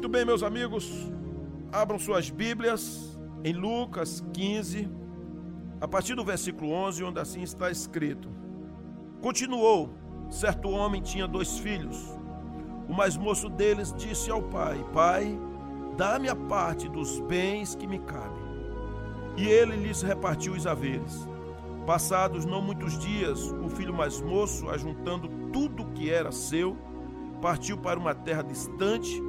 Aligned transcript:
Muito 0.00 0.08
bem, 0.08 0.24
meus 0.24 0.42
amigos, 0.42 0.90
abram 1.70 1.98
suas 1.98 2.30
Bíblias 2.30 3.20
em 3.44 3.52
Lucas 3.52 4.24
15, 4.32 4.88
a 5.78 5.86
partir 5.86 6.14
do 6.14 6.24
versículo 6.24 6.72
11, 6.72 7.04
onde 7.04 7.20
assim 7.20 7.42
está 7.42 7.70
escrito: 7.70 8.30
Continuou, 9.20 9.90
certo 10.30 10.70
homem 10.70 11.02
tinha 11.02 11.28
dois 11.28 11.58
filhos. 11.58 11.98
O 12.88 12.94
mais 12.94 13.14
moço 13.14 13.50
deles 13.50 13.92
disse 13.92 14.30
ao 14.30 14.42
pai: 14.42 14.82
Pai, 14.90 15.38
dá-me 15.98 16.30
a 16.30 16.34
parte 16.34 16.88
dos 16.88 17.20
bens 17.20 17.74
que 17.74 17.86
me 17.86 17.98
cabem. 17.98 18.42
E 19.36 19.46
ele 19.46 19.76
lhes 19.76 20.00
repartiu 20.00 20.54
os 20.54 20.66
haveres. 20.66 21.28
Passados 21.84 22.46
não 22.46 22.62
muitos 22.62 22.98
dias, 22.98 23.52
o 23.62 23.68
filho 23.68 23.92
mais 23.92 24.18
moço, 24.18 24.70
ajuntando 24.70 25.28
tudo 25.52 25.92
que 25.92 26.08
era 26.08 26.32
seu, 26.32 26.74
partiu 27.42 27.76
para 27.76 28.00
uma 28.00 28.14
terra 28.14 28.40
distante 28.40 29.28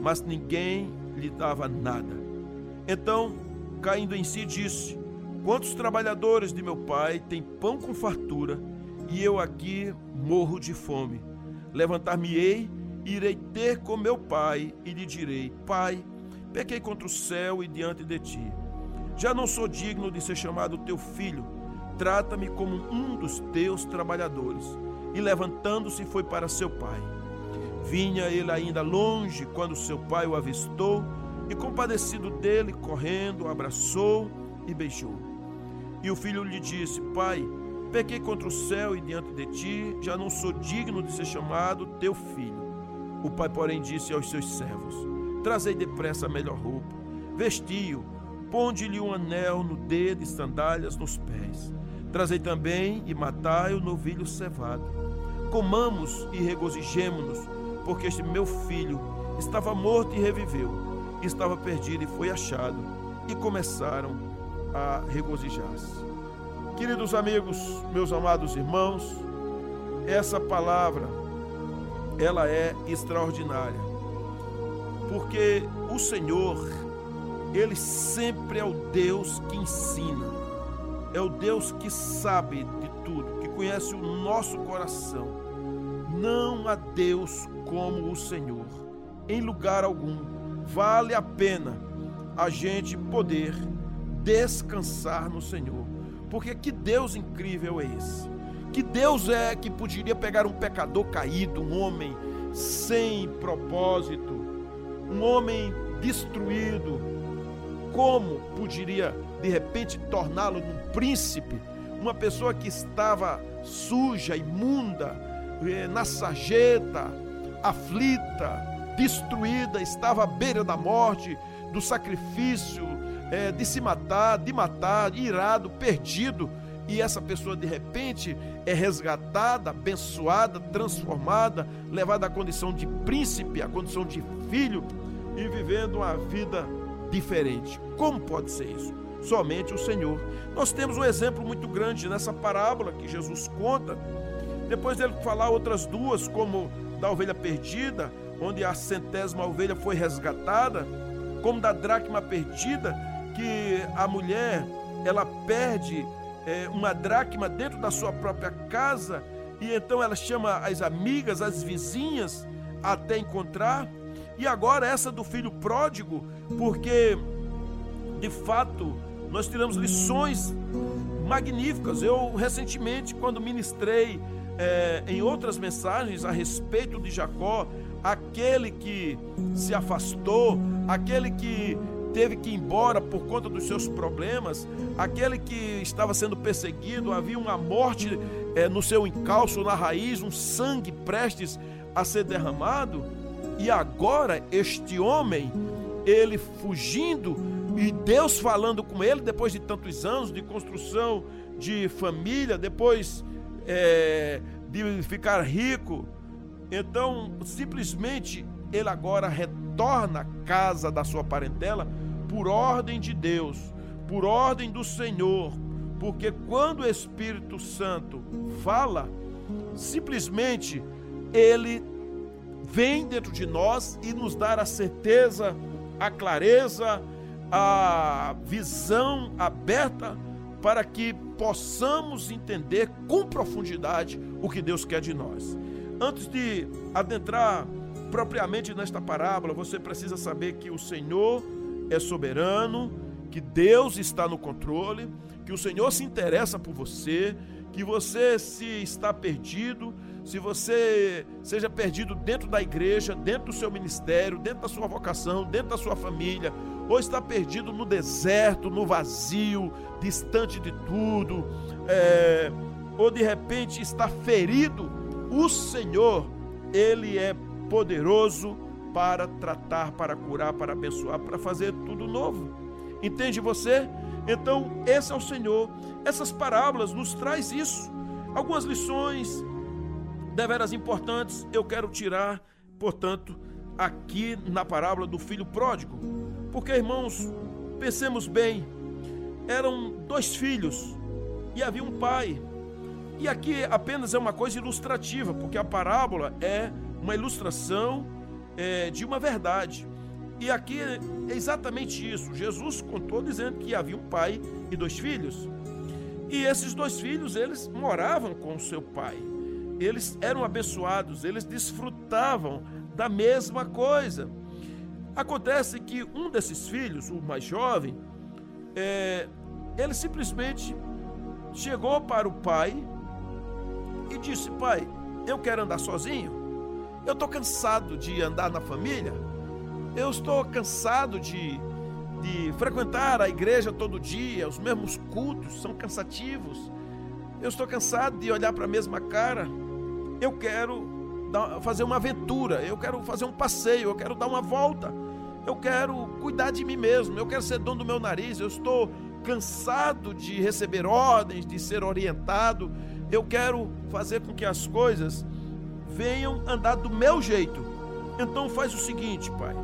mas 0.00 0.22
ninguém 0.22 0.90
lhe 1.16 1.30
dava 1.30 1.68
nada. 1.68 2.16
Então, 2.88 3.34
caindo 3.80 4.14
em 4.14 4.24
si, 4.24 4.44
disse: 4.44 4.98
Quantos 5.44 5.74
trabalhadores 5.74 6.52
de 6.52 6.62
meu 6.62 6.76
pai 6.76 7.20
têm 7.20 7.42
pão 7.42 7.78
com 7.78 7.94
fartura, 7.94 8.60
e 9.08 9.22
eu 9.22 9.38
aqui 9.38 9.94
morro 10.14 10.58
de 10.58 10.74
fome? 10.74 11.20
Levantar-me-ei, 11.72 12.70
irei 13.04 13.36
ter 13.52 13.78
com 13.78 13.96
meu 13.96 14.18
pai, 14.18 14.74
e 14.84 14.92
lhe 14.92 15.06
direi: 15.06 15.52
Pai, 15.66 16.04
pequei 16.52 16.80
contra 16.80 17.06
o 17.06 17.10
céu 17.10 17.62
e 17.62 17.68
diante 17.68 18.04
de 18.04 18.18
ti. 18.18 18.52
Já 19.16 19.34
não 19.34 19.46
sou 19.46 19.68
digno 19.68 20.10
de 20.10 20.20
ser 20.20 20.36
chamado 20.36 20.78
teu 20.78 20.96
filho. 20.96 21.44
Trata-me 21.98 22.48
como 22.48 22.76
um 22.90 23.16
dos 23.16 23.40
teus 23.52 23.84
trabalhadores. 23.84 24.64
E 25.14 25.20
levantando-se, 25.20 26.06
foi 26.06 26.24
para 26.24 26.48
seu 26.48 26.70
pai. 26.70 27.19
Vinha 27.84 28.28
ele 28.28 28.50
ainda 28.50 28.82
longe 28.82 29.46
quando 29.46 29.74
seu 29.74 29.98
pai 29.98 30.26
o 30.26 30.36
avistou 30.36 31.02
e, 31.48 31.54
compadecido 31.54 32.30
dele, 32.30 32.72
correndo, 32.72 33.48
abraçou 33.48 34.30
e 34.66 34.74
beijou. 34.74 35.18
E 36.02 36.10
o 36.10 36.16
filho 36.16 36.44
lhe 36.44 36.60
disse: 36.60 37.00
Pai, 37.14 37.44
pequei 37.90 38.20
contra 38.20 38.46
o 38.46 38.50
céu 38.50 38.96
e 38.96 39.00
diante 39.00 39.32
de 39.32 39.46
ti, 39.46 39.96
já 40.00 40.16
não 40.16 40.30
sou 40.30 40.52
digno 40.52 41.02
de 41.02 41.12
ser 41.12 41.24
chamado 41.24 41.86
teu 41.98 42.14
filho. 42.14 42.70
O 43.24 43.30
pai, 43.30 43.48
porém, 43.48 43.80
disse 43.80 44.12
aos 44.12 44.30
seus 44.30 44.56
servos: 44.56 44.94
Trazei 45.42 45.74
depressa 45.74 46.26
a 46.26 46.28
melhor 46.28 46.58
roupa, 46.58 46.94
vestiu, 47.36 48.04
ponde-lhe 48.50 49.00
um 49.00 49.12
anel 49.12 49.62
no 49.62 49.76
dedo 49.76 50.22
e 50.22 50.26
sandálias 50.26 50.96
nos 50.96 51.18
pés. 51.18 51.72
Trazei 52.12 52.38
também 52.38 53.02
e 53.06 53.14
matai 53.14 53.74
o 53.74 53.80
novilho 53.80 54.26
cevado. 54.26 54.82
Comamos 55.50 56.28
e 56.32 56.38
regozijemo-nos 56.38 57.59
porque 57.84 58.06
este 58.06 58.22
meu 58.22 58.46
filho 58.46 59.00
estava 59.38 59.74
morto 59.74 60.14
e 60.14 60.20
reviveu, 60.20 60.70
estava 61.22 61.56
perdido 61.56 62.04
e 62.04 62.06
foi 62.06 62.30
achado, 62.30 62.76
e 63.28 63.34
começaram 63.34 64.16
a 64.74 65.02
regozijar-se. 65.08 66.04
Queridos 66.76 67.14
amigos, 67.14 67.58
meus 67.92 68.12
amados 68.12 68.56
irmãos, 68.56 69.16
essa 70.06 70.40
palavra 70.40 71.08
ela 72.18 72.48
é 72.48 72.74
extraordinária. 72.86 73.80
Porque 75.10 75.62
o 75.92 75.98
Senhor, 75.98 76.56
ele 77.52 77.74
sempre 77.74 78.58
é 78.58 78.64
o 78.64 78.72
Deus 78.92 79.40
que 79.48 79.56
ensina. 79.56 80.26
É 81.12 81.20
o 81.20 81.28
Deus 81.28 81.72
que 81.72 81.90
sabe 81.90 82.64
de 82.80 82.88
tudo, 83.04 83.40
que 83.40 83.48
conhece 83.48 83.94
o 83.94 84.00
nosso 84.00 84.56
coração 84.58 85.40
não 86.20 86.68
há 86.68 86.74
Deus 86.74 87.48
como 87.70 88.10
o 88.10 88.16
Senhor. 88.16 88.66
Em 89.28 89.40
lugar 89.40 89.84
algum 89.84 90.18
vale 90.66 91.14
a 91.14 91.22
pena 91.22 91.78
a 92.36 92.50
gente 92.50 92.96
poder 92.96 93.54
descansar 94.24 95.30
no 95.30 95.40
Senhor. 95.40 95.86
Porque 96.28 96.54
que 96.54 96.72
Deus 96.72 97.14
incrível 97.14 97.80
é 97.80 97.84
esse? 97.96 98.28
Que 98.72 98.82
Deus 98.82 99.28
é 99.28 99.54
que 99.54 99.70
poderia 99.70 100.14
pegar 100.14 100.46
um 100.46 100.52
pecador 100.52 101.04
caído, 101.06 101.62
um 101.62 101.80
homem 101.80 102.16
sem 102.52 103.28
propósito, 103.40 104.32
um 105.08 105.22
homem 105.22 105.72
destruído, 106.00 107.00
como 107.92 108.40
poderia 108.56 109.14
de 109.40 109.48
repente 109.48 109.98
torná-lo 110.10 110.58
um 110.58 110.90
príncipe, 110.92 111.60
uma 112.00 112.14
pessoa 112.14 112.54
que 112.54 112.68
estava 112.68 113.40
suja, 113.62 114.36
imunda, 114.36 115.16
eh, 115.62 115.86
na 115.88 116.04
sarjeta, 116.04 117.10
aflita, 117.62 118.94
destruída, 118.96 119.80
estava 119.80 120.24
à 120.24 120.26
beira 120.26 120.62
da 120.62 120.76
morte, 120.76 121.36
do 121.72 121.80
sacrifício, 121.80 122.86
é, 123.30 123.52
de 123.52 123.64
se 123.64 123.80
matar, 123.80 124.38
de 124.38 124.52
matar, 124.52 125.14
irado, 125.14 125.70
perdido. 125.70 126.50
E 126.88 127.00
essa 127.00 127.22
pessoa 127.22 127.56
de 127.56 127.66
repente 127.66 128.36
é 128.66 128.74
resgatada, 128.74 129.70
abençoada, 129.70 130.58
transformada, 130.58 131.66
levada 131.90 132.26
à 132.26 132.30
condição 132.30 132.72
de 132.72 132.86
príncipe, 132.86 133.62
à 133.62 133.68
condição 133.68 134.04
de 134.04 134.22
filho 134.50 134.82
e 135.36 135.48
vivendo 135.48 135.96
uma 135.96 136.16
vida 136.16 136.66
diferente. 137.10 137.80
Como 137.96 138.20
pode 138.20 138.50
ser 138.50 138.66
isso? 138.66 138.92
Somente 139.22 139.72
o 139.72 139.78
Senhor. 139.78 140.20
Nós 140.54 140.72
temos 140.72 140.96
um 140.96 141.04
exemplo 141.04 141.44
muito 141.44 141.68
grande 141.68 142.08
nessa 142.08 142.32
parábola 142.32 142.92
que 142.92 143.06
Jesus 143.06 143.46
conta 143.46 143.96
depois 144.68 144.96
dele 144.96 145.12
falar 145.24 145.50
outras 145.50 145.84
duas, 145.84 146.28
como 146.28 146.70
da 147.00 147.10
ovelha 147.10 147.34
perdida, 147.34 148.12
onde 148.40 148.64
a 148.64 148.74
centésima 148.74 149.44
ovelha 149.46 149.74
foi 149.74 149.94
resgatada, 149.94 150.86
como 151.42 151.60
da 151.60 151.72
dracma 151.72 152.20
perdida, 152.20 152.94
que 153.34 153.82
a 153.96 154.06
mulher 154.06 154.64
ela 155.04 155.24
perde 155.46 156.06
é, 156.46 156.68
uma 156.68 156.92
dracma 156.92 157.48
dentro 157.48 157.80
da 157.80 157.90
sua 157.90 158.12
própria 158.12 158.50
casa 158.50 159.22
e 159.60 159.74
então 159.74 160.02
ela 160.02 160.16
chama 160.16 160.56
as 160.56 160.80
amigas, 160.80 161.42
as 161.42 161.62
vizinhas 161.62 162.46
até 162.82 163.18
encontrar. 163.18 163.86
E 164.38 164.46
agora 164.46 164.86
essa 164.86 165.12
do 165.12 165.22
filho 165.22 165.50
pródigo, 165.50 166.26
porque 166.56 167.16
de 168.20 168.30
fato 168.30 168.96
nós 169.30 169.46
tiramos 169.46 169.76
lições 169.76 170.54
magníficas. 171.26 172.02
Eu 172.02 172.34
recentemente, 172.34 173.14
quando 173.14 173.40
ministrei 173.40 174.18
é, 174.60 175.02
em 175.08 175.22
outras 175.22 175.56
mensagens 175.56 176.22
a 176.22 176.30
respeito 176.30 177.00
de 177.00 177.10
Jacó, 177.10 177.66
aquele 178.04 178.70
que 178.70 179.18
se 179.54 179.74
afastou, 179.74 180.58
aquele 180.86 181.30
que 181.30 181.78
teve 182.12 182.36
que 182.36 182.50
ir 182.50 182.56
embora 182.56 183.00
por 183.00 183.20
conta 183.20 183.48
dos 183.48 183.64
seus 183.64 183.88
problemas, 183.88 184.68
aquele 184.98 185.38
que 185.38 185.80
estava 185.80 186.12
sendo 186.12 186.36
perseguido, 186.36 187.10
havia 187.10 187.38
uma 187.38 187.56
morte 187.56 188.18
é, 188.54 188.68
no 188.68 188.82
seu 188.82 189.06
encalço, 189.06 189.64
na 189.64 189.74
raiz, 189.74 190.20
um 190.20 190.30
sangue 190.30 190.92
prestes 190.92 191.58
a 191.94 192.04
ser 192.04 192.24
derramado, 192.24 193.02
e 193.58 193.70
agora 193.70 194.42
este 194.52 194.98
homem, 194.98 195.50
ele 196.04 196.36
fugindo, 196.36 197.34
e 197.78 197.90
Deus 197.92 198.38
falando 198.38 198.84
com 198.84 199.02
ele 199.02 199.22
depois 199.22 199.54
de 199.54 199.58
tantos 199.58 200.04
anos 200.04 200.30
de 200.30 200.42
construção 200.42 201.24
de 201.58 201.88
família, 201.88 202.58
depois 202.58 203.24
é, 203.70 204.42
de 204.68 205.02
ficar 205.02 205.42
rico. 205.42 206.04
Então, 206.72 207.36
simplesmente, 207.44 208.44
ele 208.72 208.88
agora 208.88 209.28
retorna 209.28 210.20
à 210.20 210.24
casa 210.44 210.90
da 210.90 211.04
sua 211.04 211.22
parentela 211.22 211.86
por 212.28 212.48
ordem 212.48 212.98
de 212.98 213.14
Deus, 213.14 213.72
por 214.08 214.24
ordem 214.24 214.72
do 214.72 214.82
Senhor, 214.82 215.52
porque 216.00 216.32
quando 216.48 216.80
o 216.80 216.86
Espírito 216.86 217.60
Santo 217.60 218.20
fala, 218.62 219.08
simplesmente 219.76 220.82
ele 221.32 221.82
vem 222.64 223.06
dentro 223.06 223.32
de 223.32 223.46
nós 223.46 223.98
e 224.02 224.12
nos 224.12 224.34
dá 224.34 224.54
a 224.54 224.66
certeza, 224.66 225.54
a 225.98 226.10
clareza, 226.10 227.02
a 227.52 228.34
visão 228.44 229.32
aberta 229.38 230.16
para 230.60 230.84
que 230.84 231.14
possamos 231.38 232.30
entender 232.30 232.90
com 233.08 233.26
profundidade 233.26 234.20
o 234.42 234.48
que 234.48 234.60
Deus 234.60 234.84
quer 234.84 235.00
de 235.00 235.14
nós. 235.14 235.56
Antes 236.00 236.26
de 236.26 236.66
adentrar 236.94 237.66
propriamente 238.10 238.74
nesta 238.74 239.00
parábola, 239.00 239.54
você 239.54 239.78
precisa 239.78 240.16
saber 240.16 240.54
que 240.54 240.70
o 240.70 240.78
Senhor 240.78 241.42
é 241.88 241.98
soberano, 241.98 242.92
que 243.30 243.40
Deus 243.40 243.96
está 243.96 244.26
no 244.28 244.36
controle, 244.36 245.08
que 245.46 245.52
o 245.52 245.58
Senhor 245.58 245.90
se 245.92 246.04
interessa 246.04 246.58
por 246.58 246.74
você, 246.74 247.36
que 247.72 247.84
você 247.84 248.38
se 248.38 248.82
está 248.82 249.14
perdido, 249.14 249.94
se 250.24 250.38
você 250.38 251.24
seja 251.42 251.70
perdido 251.70 252.14
dentro 252.14 252.48
da 252.48 252.60
igreja, 252.60 253.14
dentro 253.14 253.46
do 253.46 253.52
seu 253.52 253.70
ministério, 253.70 254.38
dentro 254.38 254.62
da 254.62 254.68
sua 254.68 254.86
vocação, 254.86 255.44
dentro 255.44 255.68
da 255.68 255.78
sua 255.78 255.96
família, 255.96 256.52
ou 256.90 256.98
está 256.98 257.22
perdido 257.22 257.72
no 257.72 257.84
deserto, 257.84 258.68
no 258.68 258.84
vazio, 258.84 259.72
distante 260.00 260.58
de 260.58 260.72
tudo, 260.72 261.46
é, 261.86 262.50
ou 262.98 263.12
de 263.12 263.22
repente 263.22 263.80
está 263.80 264.08
ferido, 264.08 264.90
o 265.30 265.48
Senhor, 265.48 266.26
Ele 266.74 267.16
é 267.16 267.32
poderoso 267.68 268.58
para 268.92 269.28
tratar, 269.28 269.92
para 269.92 270.16
curar, 270.16 270.52
para 270.52 270.72
abençoar, 270.72 271.20
para 271.20 271.38
fazer 271.38 271.72
tudo 271.86 272.08
novo. 272.08 272.50
Entende 273.00 273.38
você? 273.38 273.88
Então, 274.26 274.82
esse 274.84 275.12
é 275.12 275.14
o 275.14 275.20
Senhor. 275.20 275.70
Essas 276.04 276.32
parábolas 276.32 276.92
nos 276.92 277.14
traz 277.14 277.52
isso. 277.52 277.88
Algumas 278.34 278.64
lições 278.64 279.44
deveras 280.34 280.72
importantes 280.72 281.46
eu 281.52 281.64
quero 281.64 281.88
tirar, 281.88 282.42
portanto, 282.80 283.38
aqui 283.78 284.36
na 284.48 284.64
parábola 284.64 285.06
do 285.06 285.20
filho 285.20 285.46
pródigo. 285.46 286.29
Porque, 286.52 286.72
irmãos, 286.72 287.32
pensemos 287.78 288.26
bem, 288.26 288.66
eram 289.46 289.92
dois 290.06 290.34
filhos 290.34 290.96
e 291.54 291.62
havia 291.62 291.82
um 291.82 291.98
pai. 291.98 292.40
E 293.18 293.28
aqui 293.28 293.64
apenas 293.64 294.14
é 294.14 294.18
uma 294.18 294.32
coisa 294.32 294.58
ilustrativa, 294.58 295.34
porque 295.34 295.58
a 295.58 295.64
parábola 295.64 296.34
é 296.40 296.70
uma 297.02 297.14
ilustração 297.14 298.06
é, 298.56 298.90
de 298.90 299.04
uma 299.04 299.18
verdade. 299.18 299.86
E 300.38 300.50
aqui 300.50 300.80
é 300.80 300.98
exatamente 301.34 302.10
isso. 302.10 302.34
Jesus 302.34 302.80
contou 302.80 303.22
dizendo 303.22 303.58
que 303.58 303.74
havia 303.74 303.96
um 303.96 304.08
pai 304.08 304.40
e 304.70 304.76
dois 304.76 304.98
filhos. 304.98 305.48
E 306.30 306.44
esses 306.44 306.72
dois 306.72 306.98
filhos, 306.98 307.36
eles 307.36 307.68
moravam 307.68 308.34
com 308.34 308.54
o 308.54 308.60
seu 308.60 308.80
pai. 308.80 309.18
Eles 309.78 310.16
eram 310.20 310.44
abençoados, 310.44 311.24
eles 311.24 311.44
desfrutavam 311.44 312.62
da 312.94 313.08
mesma 313.08 313.64
coisa. 313.64 314.30
Acontece 315.14 315.80
que 315.80 316.04
um 316.14 316.30
desses 316.30 316.68
filhos, 316.68 317.10
o 317.10 317.20
mais 317.20 317.42
jovem, 317.42 317.96
é, 318.74 319.28
ele 319.76 319.94
simplesmente 319.94 320.74
chegou 321.52 322.00
para 322.00 322.28
o 322.28 322.32
pai 322.32 322.74
e 324.10 324.18
disse: 324.18 324.50
Pai, 324.52 324.86
eu 325.26 325.38
quero 325.38 325.62
andar 325.62 325.78
sozinho. 325.78 326.40
Eu 327.06 327.14
estou 327.14 327.28
cansado 327.28 327.96
de 327.96 328.20
andar 328.22 328.50
na 328.50 328.60
família. 328.60 329.12
Eu 329.96 330.10
estou 330.10 330.44
cansado 330.44 331.18
de, 331.18 331.58
de 332.22 332.52
frequentar 332.58 333.20
a 333.20 333.28
igreja 333.28 333.72
todo 333.72 333.98
dia. 333.98 334.48
Os 334.48 334.58
mesmos 334.58 334.98
cultos 335.10 335.60
são 335.60 335.74
cansativos. 335.74 336.70
Eu 337.40 337.48
estou 337.48 337.66
cansado 337.66 338.18
de 338.18 338.30
olhar 338.30 338.52
para 338.52 338.66
a 338.66 338.68
mesma 338.68 339.00
cara. 339.00 339.48
Eu 340.20 340.32
quero 340.32 340.99
dar, 341.30 341.60
fazer 341.60 341.82
uma 341.82 341.96
aventura. 341.96 342.62
Eu 342.62 342.76
quero 342.76 343.02
fazer 343.02 343.24
um 343.24 343.32
passeio. 343.32 343.90
Eu 343.90 343.94
quero 343.94 344.14
dar 344.14 344.26
uma 344.26 344.42
volta. 344.42 344.92
Eu 345.46 345.56
quero 345.56 346.06
cuidar 346.20 346.50
de 346.50 346.64
mim 346.64 346.76
mesmo. 346.76 347.18
Eu 347.18 347.26
quero 347.26 347.42
ser 347.42 347.58
dono 347.58 347.78
do 347.80 347.84
meu 347.84 347.98
nariz. 347.98 348.38
Eu 348.38 348.48
estou 348.48 348.90
cansado 349.22 350.14
de 350.14 350.40
receber 350.40 350.86
ordens, 350.86 351.46
de 351.46 351.58
ser 351.58 351.82
orientado. 351.84 352.70
Eu 353.10 353.24
quero 353.24 353.70
fazer 353.90 354.20
com 354.20 354.34
que 354.34 354.44
as 354.44 354.66
coisas 354.66 355.24
venham 355.88 356.42
andar 356.46 356.76
do 356.76 356.90
meu 356.90 357.20
jeito. 357.20 357.60
Então 358.18 358.48
faz 358.48 358.74
o 358.74 358.78
seguinte, 358.78 359.30
Pai. 359.32 359.54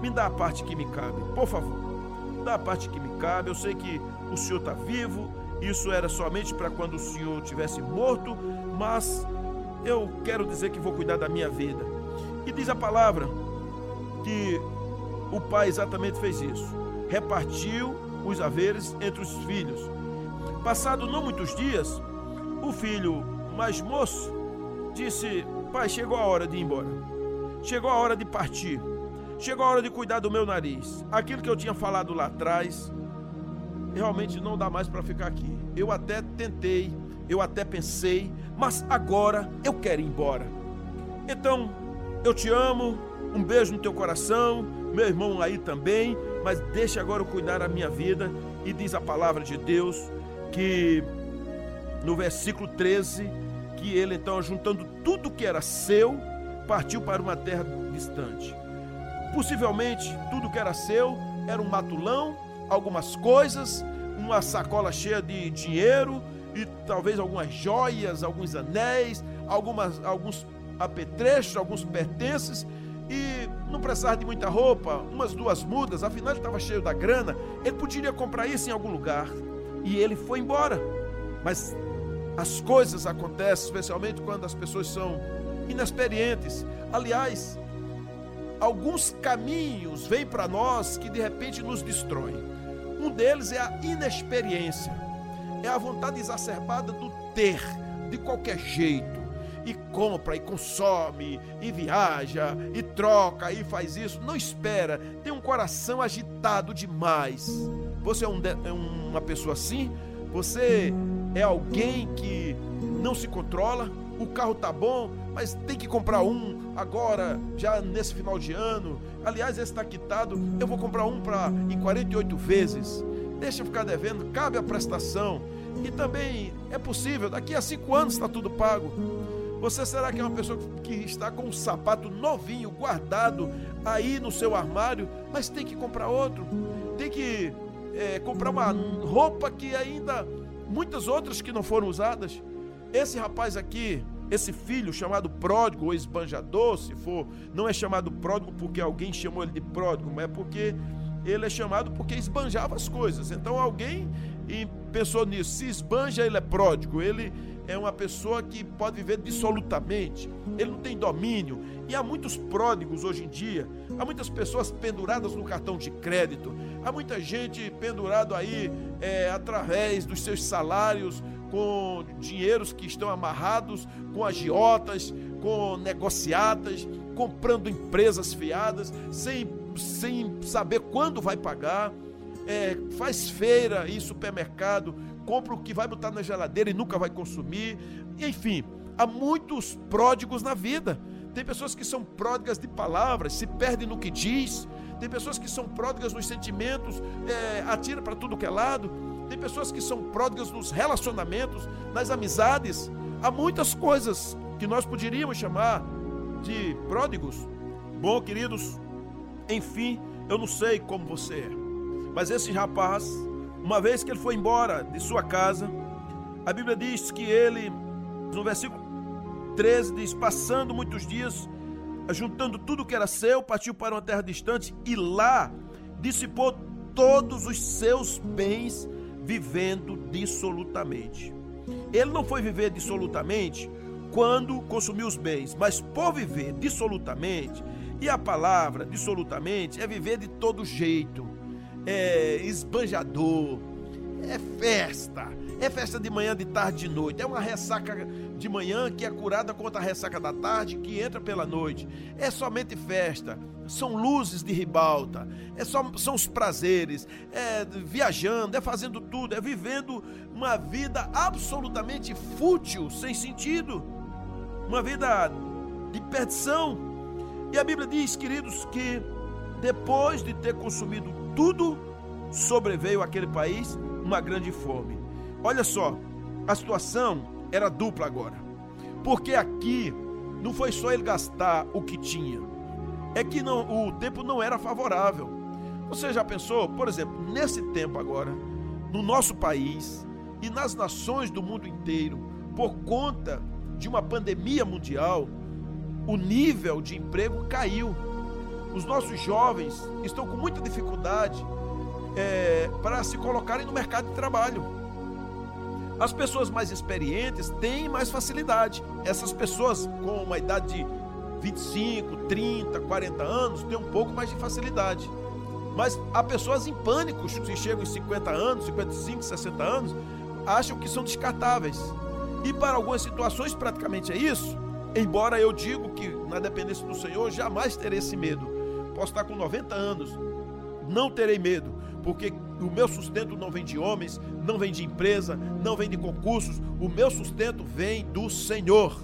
Me 0.00 0.10
dá 0.10 0.26
a 0.26 0.30
parte 0.30 0.64
que 0.64 0.74
me 0.74 0.86
cabe, 0.86 1.20
por 1.34 1.46
favor. 1.46 1.76
Me 2.32 2.42
dá 2.44 2.54
a 2.54 2.58
parte 2.58 2.88
que 2.88 2.98
me 2.98 3.18
cabe. 3.18 3.50
Eu 3.50 3.54
sei 3.54 3.74
que 3.74 4.00
o 4.32 4.36
Senhor 4.36 4.58
está 4.58 4.72
vivo. 4.72 5.30
Isso 5.60 5.92
era 5.92 6.08
somente 6.08 6.54
para 6.54 6.70
quando 6.70 6.94
o 6.94 6.98
Senhor 6.98 7.42
tivesse 7.42 7.82
morto, 7.82 8.34
mas 8.78 9.26
eu 9.84 10.10
quero 10.24 10.46
dizer 10.46 10.70
que 10.70 10.78
vou 10.78 10.92
cuidar 10.92 11.16
da 11.16 11.28
minha 11.28 11.48
vida. 11.48 11.84
E 12.46 12.52
diz 12.52 12.68
a 12.68 12.74
palavra 12.74 13.28
que 14.24 14.60
o 15.32 15.40
pai 15.40 15.68
exatamente 15.68 16.18
fez 16.20 16.40
isso. 16.40 16.66
Repartiu 17.08 17.94
os 18.24 18.40
haveres 18.40 18.94
entre 19.00 19.20
os 19.20 19.32
filhos. 19.44 19.80
Passado 20.62 21.06
não 21.06 21.22
muitos 21.22 21.54
dias, 21.54 22.00
o 22.62 22.72
filho 22.72 23.24
mais 23.56 23.80
moço 23.80 24.32
disse: 24.94 25.44
Pai, 25.72 25.88
chegou 25.88 26.16
a 26.16 26.26
hora 26.26 26.46
de 26.46 26.56
ir 26.56 26.60
embora. 26.60 26.88
Chegou 27.62 27.90
a 27.90 27.94
hora 27.94 28.16
de 28.16 28.24
partir. 28.24 28.80
Chegou 29.38 29.64
a 29.64 29.70
hora 29.70 29.82
de 29.82 29.90
cuidar 29.90 30.20
do 30.20 30.30
meu 30.30 30.44
nariz. 30.44 31.04
Aquilo 31.10 31.40
que 31.40 31.48
eu 31.48 31.56
tinha 31.56 31.72
falado 31.72 32.12
lá 32.12 32.26
atrás, 32.26 32.92
realmente 33.94 34.40
não 34.40 34.56
dá 34.56 34.68
mais 34.68 34.88
para 34.88 35.02
ficar 35.02 35.26
aqui. 35.28 35.58
Eu 35.74 35.90
até 35.90 36.22
tentei, 36.36 36.92
eu 37.30 37.40
até 37.40 37.64
pensei, 37.64 38.28
mas 38.58 38.84
agora 38.90 39.48
eu 39.62 39.74
quero 39.74 40.02
ir 40.02 40.04
embora. 40.04 40.44
Então, 41.28 41.70
eu 42.24 42.34
te 42.34 42.48
amo, 42.48 42.98
um 43.32 43.44
beijo 43.44 43.72
no 43.72 43.78
teu 43.78 43.94
coração, 43.94 44.62
meu 44.92 45.06
irmão 45.06 45.40
aí 45.40 45.56
também, 45.56 46.18
mas 46.42 46.58
deixa 46.72 47.00
agora 47.00 47.22
eu 47.22 47.26
cuidar 47.26 47.58
da 47.58 47.68
minha 47.68 47.88
vida. 47.88 48.28
E 48.64 48.72
diz 48.72 48.94
a 48.94 49.00
palavra 49.00 49.44
de 49.44 49.56
Deus 49.56 50.10
que 50.50 51.04
no 52.04 52.16
versículo 52.16 52.66
13 52.66 53.30
que 53.76 53.96
ele 53.96 54.16
então, 54.16 54.42
juntando 54.42 54.84
tudo 55.04 55.30
que 55.30 55.46
era 55.46 55.62
seu, 55.62 56.18
partiu 56.66 57.00
para 57.00 57.22
uma 57.22 57.36
terra 57.36 57.64
distante. 57.92 58.52
Possivelmente, 59.32 60.12
tudo 60.30 60.50
que 60.50 60.58
era 60.58 60.74
seu 60.74 61.16
era 61.46 61.62
um 61.62 61.68
matulão, 61.68 62.36
algumas 62.68 63.14
coisas, 63.14 63.84
uma 64.18 64.42
sacola 64.42 64.90
cheia 64.90 65.22
de 65.22 65.48
dinheiro 65.50 66.20
e 66.54 66.66
talvez 66.86 67.18
algumas 67.18 67.52
joias, 67.52 68.22
alguns 68.22 68.54
anéis, 68.54 69.24
algumas, 69.46 70.04
alguns 70.04 70.46
apetrechos, 70.78 71.56
alguns 71.56 71.84
pertences 71.84 72.66
e 73.10 73.48
não 73.68 73.80
precisava 73.80 74.16
de 74.16 74.24
muita 74.24 74.48
roupa, 74.48 74.96
umas 74.96 75.34
duas 75.34 75.64
mudas, 75.64 76.04
afinal 76.04 76.30
ele 76.30 76.38
estava 76.38 76.60
cheio 76.60 76.80
da 76.80 76.92
grana, 76.92 77.36
ele 77.64 77.76
poderia 77.76 78.12
comprar 78.12 78.46
isso 78.46 78.68
em 78.68 78.72
algum 78.72 78.90
lugar. 78.90 79.26
E 79.82 79.96
ele 79.96 80.14
foi 80.14 80.38
embora. 80.38 80.80
Mas 81.44 81.76
as 82.36 82.60
coisas 82.60 83.06
acontecem, 83.06 83.66
especialmente 83.66 84.20
quando 84.22 84.44
as 84.44 84.54
pessoas 84.54 84.86
são 84.86 85.20
inexperientes. 85.68 86.64
Aliás, 86.92 87.58
alguns 88.60 89.14
caminhos 89.20 90.06
vêm 90.06 90.24
para 90.24 90.46
nós 90.46 90.96
que 90.96 91.10
de 91.10 91.20
repente 91.20 91.62
nos 91.62 91.82
destroem. 91.82 92.36
Um 93.00 93.10
deles 93.10 93.50
é 93.50 93.58
a 93.58 93.80
inexperiência, 93.82 94.92
é 95.62 95.68
a 95.68 95.78
vontade 95.78 96.20
exacerbada 96.20 96.92
do 96.92 97.10
ter, 97.34 97.60
de 98.10 98.18
qualquer 98.18 98.58
jeito. 98.58 99.20
E 99.64 99.74
compra, 99.92 100.34
e 100.34 100.40
consome, 100.40 101.38
e 101.60 101.70
viaja, 101.70 102.56
e 102.74 102.82
troca, 102.82 103.52
e 103.52 103.62
faz 103.62 103.96
isso. 103.96 104.20
Não 104.22 104.34
espera, 104.34 104.98
tem 105.22 105.32
um 105.32 105.40
coração 105.40 106.00
agitado 106.00 106.72
demais. 106.72 107.70
Você 108.02 108.24
é, 108.24 108.28
um, 108.28 108.40
é 108.64 108.72
uma 108.72 109.20
pessoa 109.20 109.52
assim? 109.52 109.90
Você 110.32 110.94
é 111.34 111.42
alguém 111.42 112.08
que 112.14 112.56
não 113.02 113.14
se 113.14 113.28
controla, 113.28 113.90
o 114.18 114.26
carro 114.26 114.54
tá 114.54 114.72
bom, 114.72 115.10
mas 115.32 115.54
tem 115.66 115.76
que 115.76 115.86
comprar 115.86 116.22
um 116.22 116.72
agora, 116.76 117.38
já 117.56 117.80
nesse 117.80 118.14
final 118.14 118.38
de 118.38 118.52
ano. 118.52 119.00
Aliás, 119.24 119.58
esse 119.58 119.72
está 119.72 119.84
quitado, 119.84 120.38
eu 120.58 120.66
vou 120.66 120.78
comprar 120.78 121.06
um 121.06 121.20
para 121.20 121.52
em 121.68 121.78
48 121.80 122.36
vezes. 122.36 123.04
Deixa 123.40 123.64
ficar 123.64 123.84
devendo, 123.84 124.30
cabe 124.32 124.58
a 124.58 124.62
prestação. 124.62 125.40
E 125.82 125.90
também 125.90 126.52
é 126.70 126.78
possível, 126.78 127.30
daqui 127.30 127.54
a 127.54 127.60
cinco 127.60 127.94
anos 127.94 128.14
está 128.14 128.28
tudo 128.28 128.50
pago. 128.50 128.92
Você 129.60 129.84
será 129.84 130.12
que 130.12 130.20
é 130.20 130.24
uma 130.24 130.34
pessoa 130.34 130.58
que 130.82 130.94
está 130.94 131.30
com 131.30 131.44
um 131.44 131.52
sapato 131.52 132.10
novinho 132.10 132.70
guardado 132.70 133.50
aí 133.84 134.20
no 134.20 134.30
seu 134.30 134.54
armário, 134.54 135.08
mas 135.32 135.48
tem 135.48 135.64
que 135.64 135.74
comprar 135.74 136.08
outro? 136.08 136.46
Tem 136.96 137.10
que 137.10 137.52
é, 137.94 138.18
comprar 138.18 138.50
uma 138.50 138.72
roupa 138.72 139.50
que 139.50 139.74
ainda 139.74 140.26
muitas 140.68 141.08
outras 141.08 141.42
que 141.42 141.52
não 141.52 141.62
foram 141.62 141.88
usadas. 141.88 142.42
Esse 142.92 143.18
rapaz 143.18 143.56
aqui, 143.56 144.02
esse 144.30 144.52
filho 144.52 144.92
chamado 144.92 145.28
pródigo 145.28 145.86
ou 145.86 145.94
esbanjador, 145.94 146.78
se 146.78 146.94
for, 146.94 147.26
não 147.54 147.68
é 147.68 147.72
chamado 147.72 148.10
pródigo 148.10 148.52
porque 148.52 148.80
alguém 148.80 149.12
chamou 149.12 149.42
ele 149.42 149.52
de 149.52 149.60
pródigo, 149.60 150.10
mas 150.14 150.24
é 150.24 150.28
porque 150.28 150.74
ele 151.24 151.46
é 151.46 151.50
chamado 151.50 151.90
porque 151.92 152.14
esbanjava 152.14 152.76
as 152.76 152.88
coisas. 152.88 153.30
Então 153.30 153.58
alguém 153.58 154.08
pensou 154.92 155.24
nisso. 155.24 155.50
Se 155.50 155.66
esbanja, 155.66 156.24
ele 156.24 156.36
é 156.36 156.40
pródigo. 156.40 157.00
Ele 157.00 157.32
é 157.66 157.78
uma 157.78 157.92
pessoa 157.92 158.42
que 158.42 158.64
pode 158.64 158.96
viver 158.96 159.18
dissolutamente. 159.18 160.28
Ele 160.58 160.70
não 160.70 160.78
tem 160.78 160.96
domínio. 160.96 161.60
E 161.88 161.94
há 161.94 162.02
muitos 162.02 162.36
pródigos 162.36 163.04
hoje 163.04 163.24
em 163.24 163.28
dia. 163.28 163.66
Há 163.98 164.04
muitas 164.04 164.28
pessoas 164.28 164.70
penduradas 164.70 165.34
no 165.34 165.44
cartão 165.44 165.76
de 165.76 165.90
crédito. 165.90 166.52
Há 166.84 166.90
muita 166.90 167.20
gente 167.20 167.70
pendurado 167.78 168.34
aí 168.34 168.70
é, 169.00 169.30
através 169.30 170.04
dos 170.04 170.20
seus 170.20 170.42
salários 170.42 171.22
com 171.50 172.04
dinheiros 172.18 172.72
que 172.72 172.86
estão 172.86 173.10
amarrados, 173.10 173.86
com 174.14 174.24
agiotas, 174.24 175.12
com 175.42 175.76
negociatas, 175.76 176.88
comprando 177.16 177.68
empresas 177.68 178.32
fiadas, 178.32 178.92
sem, 179.10 179.48
sem 179.76 180.42
saber 180.42 180.80
quando 180.80 181.20
vai 181.20 181.36
pagar, 181.36 181.92
é, 182.46 182.76
faz 182.96 183.30
feira 183.30 183.88
em 183.88 184.00
supermercado, 184.00 184.94
compra 185.26 185.54
o 185.54 185.58
que 185.58 185.72
vai 185.72 185.86
botar 185.86 186.10
na 186.10 186.22
geladeira 186.22 186.70
e 186.70 186.74
nunca 186.74 186.98
vai 186.98 187.10
consumir. 187.10 187.78
Enfim, 188.18 188.64
há 188.98 189.06
muitos 189.06 189.78
pródigos 189.88 190.42
na 190.42 190.54
vida. 190.54 191.00
Tem 191.34 191.44
pessoas 191.44 191.74
que 191.74 191.84
são 191.84 192.02
pródigas 192.02 192.58
de 192.58 192.66
palavras, 192.66 193.34
se 193.34 193.46
perdem 193.46 193.86
no 193.86 193.98
que 193.98 194.10
diz. 194.10 194.68
Tem 194.98 195.08
pessoas 195.08 195.38
que 195.38 195.48
são 195.48 195.64
pródigas 195.64 196.12
nos 196.12 196.26
sentimentos, 196.26 197.00
é, 197.26 197.62
atira 197.68 198.02
para 198.02 198.14
tudo 198.14 198.36
que 198.36 198.44
é 198.44 198.50
lado. 198.50 198.90
Tem 199.28 199.38
pessoas 199.38 199.70
que 199.70 199.80
são 199.80 200.10
pródigas 200.10 200.50
nos 200.50 200.70
relacionamentos, 200.70 201.68
nas 201.94 202.10
amizades. 202.10 202.90
Há 203.22 203.30
muitas 203.30 203.74
coisas 203.74 204.36
que 204.58 204.66
nós 204.66 204.84
poderíamos 204.84 205.38
chamar 205.38 205.82
de 206.42 206.74
pródigos. 206.88 207.36
Bom, 208.00 208.20
queridos, 208.20 208.78
enfim, 209.50 210.00
eu 210.28 210.38
não 210.38 210.46
sei 210.46 210.78
como 210.78 211.04
você 211.04 211.34
é, 211.34 211.50
mas 212.14 212.30
esse 212.30 212.52
rapaz, 212.52 213.10
uma 213.62 213.80
vez 213.80 214.02
que 214.02 214.10
ele 214.10 214.18
foi 214.18 214.34
embora 214.34 214.82
de 214.82 215.00
sua 215.00 215.22
casa, 215.22 215.70
a 216.44 216.52
Bíblia 216.52 216.76
diz 216.76 217.10
que 217.10 217.22
ele, 217.22 217.70
no 218.34 218.42
versículo 218.42 218.80
13, 219.56 219.94
diz: 219.94 220.14
Passando 220.14 220.74
muitos 220.74 221.06
dias, 221.06 221.48
juntando 222.10 222.58
tudo 222.58 222.84
que 222.84 222.94
era 222.94 223.06
seu, 223.06 223.42
partiu 223.42 223.74
para 223.74 223.94
uma 223.94 224.02
terra 224.02 224.22
distante 224.22 224.74
e 224.84 224.96
lá 224.96 225.52
dissipou 226.00 226.56
todos 226.94 227.46
os 227.46 227.60
seus 227.60 228.18
bens, 228.18 228.88
vivendo 229.22 229.96
dissolutamente. 230.10 231.32
Ele 231.92 232.10
não 232.10 232.24
foi 232.24 232.42
viver 232.42 232.70
dissolutamente 232.70 233.70
quando 234.12 234.60
consumiu 234.62 235.06
os 235.06 235.16
bens, 235.16 235.54
mas 235.54 235.80
por 235.80 236.12
viver 236.12 236.52
dissolutamente, 236.54 237.62
e 238.00 238.08
a 238.08 238.16
palavra 238.16 238.84
dissolutamente 238.86 239.80
é 239.80 239.86
viver 239.86 240.18
de 240.18 240.28
todo 240.28 240.64
jeito, 240.64 241.28
é 241.86 242.36
esbanjador, 242.36 243.58
é 244.22 244.38
festa, 244.58 245.28
é 245.60 245.68
festa 245.68 246.00
de 246.00 246.08
manhã, 246.08 246.34
de 246.34 246.44
tarde, 246.44 246.88
de 246.88 246.94
noite. 246.94 247.20
É 247.20 247.26
uma 247.26 247.40
ressaca 247.40 248.06
de 248.38 248.48
manhã 248.48 248.90
que 248.90 249.04
é 249.04 249.10
curada 249.10 249.52
contra 249.52 249.80
a 249.80 249.84
ressaca 249.84 250.18
da 250.18 250.32
tarde 250.32 250.76
que 250.78 251.00
entra 251.00 251.20
pela 251.20 251.44
noite. 251.44 251.86
É 252.18 252.30
somente 252.30 252.74
festa. 252.76 253.38
São 253.66 253.94
luzes 253.94 254.42
de 254.42 254.52
ribalta. 254.52 255.28
É 255.56 255.64
só, 255.64 255.92
são 255.96 256.14
os 256.14 256.26
prazeres. 256.26 257.06
É 257.30 257.64
viajando, 257.64 258.56
é 258.56 258.60
fazendo 258.60 259.00
tudo, 259.00 259.34
é 259.34 259.40
vivendo 259.40 260.02
uma 260.34 260.56
vida 260.56 261.10
absolutamente 261.12 262.14
fútil, 262.38 262.90
sem 262.90 263.12
sentido. 263.12 263.82
Uma 264.66 264.82
vida 264.82 265.30
de 265.92 266.00
perdição. 266.02 266.89
E 267.52 267.58
a 267.58 267.64
Bíblia 267.64 267.86
diz, 267.86 268.16
queridos, 268.16 268.64
que 268.66 269.02
depois 269.60 270.22
de 270.22 270.32
ter 270.34 270.54
consumido 270.54 271.12
tudo, 271.34 271.76
sobreveio 272.30 273.02
àquele 273.02 273.26
país 273.26 273.78
uma 274.04 274.20
grande 274.20 274.52
fome. 274.52 274.98
Olha 275.42 275.64
só, 275.64 275.98
a 276.46 276.54
situação 276.54 277.22
era 277.50 277.68
dupla 277.68 278.06
agora. 278.06 278.36
Porque 279.02 279.34
aqui 279.34 279.92
não 280.42 280.52
foi 280.52 280.72
só 280.72 280.92
ele 280.92 281.02
gastar 281.02 281.66
o 281.72 281.82
que 281.82 281.96
tinha, 281.96 282.40
é 283.14 283.24
que 283.24 283.42
não, 283.42 283.88
o 283.88 283.92
tempo 283.92 284.22
não 284.22 284.42
era 284.42 284.58
favorável. 284.58 285.28
Você 285.88 286.12
já 286.12 286.24
pensou, 286.24 286.68
por 286.68 286.86
exemplo, 286.86 287.20
nesse 287.32 287.60
tempo 287.72 287.98
agora, 287.98 288.30
no 288.92 289.02
nosso 289.02 289.34
país 289.34 290.06
e 290.40 290.48
nas 290.48 290.74
nações 290.74 291.30
do 291.30 291.42
mundo 291.42 291.66
inteiro, 291.66 292.18
por 292.54 292.74
conta 292.84 293.42
de 293.76 293.88
uma 293.88 294.02
pandemia 294.02 294.64
mundial, 294.64 295.28
o 296.10 296.16
nível 296.16 296.80
de 296.80 296.96
emprego 296.96 297.44
caiu. 297.44 297.94
Os 298.74 298.84
nossos 298.84 299.20
jovens 299.20 299.80
estão 300.02 300.26
com 300.26 300.36
muita 300.36 300.60
dificuldade 300.60 301.44
é, 302.16 302.68
para 302.82 303.02
se 303.04 303.16
colocarem 303.16 303.64
no 303.64 303.72
mercado 303.72 304.08
de 304.08 304.14
trabalho. 304.14 304.64
As 306.00 306.12
pessoas 306.12 306.50
mais 306.50 306.72
experientes 306.72 307.50
têm 307.60 307.88
mais 307.88 308.10
facilidade. 308.10 308.82
Essas 309.04 309.32
pessoas 309.32 309.86
com 309.86 310.24
uma 310.24 310.38
idade 310.38 310.78
de 310.78 310.86
25, 311.42 312.16
30, 312.28 312.80
40 312.80 313.22
anos 313.22 313.62
têm 313.62 313.76
um 313.76 313.90
pouco 313.90 314.12
mais 314.12 314.30
de 314.30 314.36
facilidade. 314.36 315.08
Mas 315.76 315.98
há 316.12 316.24
pessoas 316.24 316.66
em 316.66 316.74
pânico, 316.74 317.26
que 317.26 317.56
chegam 317.56 317.82
em 317.82 317.86
50 317.86 318.30
anos, 318.30 318.66
55, 318.66 319.22
60 319.22 319.62
anos, 319.62 319.94
acham 320.44 320.76
que 320.76 320.88
são 320.88 321.04
descartáveis. 321.04 321.78
E 322.44 322.52
para 322.52 322.72
algumas 322.72 323.02
situações 323.02 323.54
praticamente 323.54 324.10
é 324.10 324.16
isso. 324.16 324.58
Embora 324.94 325.40
eu 325.40 325.52
digo 325.52 325.90
que 325.90 326.08
na 326.08 326.40
dependência 326.40 326.86
do 326.86 326.94
Senhor 326.94 327.30
jamais 327.30 327.76
terei 327.76 327.98
esse 327.98 328.16
medo. 328.16 328.46
Posso 328.94 329.12
estar 329.12 329.24
com 329.24 329.36
90 329.36 329.74
anos, 329.74 330.18
não 330.88 331.10
terei 331.10 331.38
medo, 331.38 331.72
porque 332.02 332.32
o 332.60 332.70
meu 332.70 332.88
sustento 332.88 333.36
não 333.36 333.50
vem 333.50 333.64
de 333.64 333.78
homens, 333.78 334.20
não 334.44 334.58
vem 334.58 334.72
de 334.72 334.84
empresa, 334.84 335.36
não 335.36 335.76
vem 335.76 335.88
de 335.88 335.96
concursos, 335.96 336.60
o 336.80 336.88
meu 336.88 337.10
sustento 337.10 337.64
vem 337.64 338.04
do 338.06 338.28
Senhor. 338.28 339.00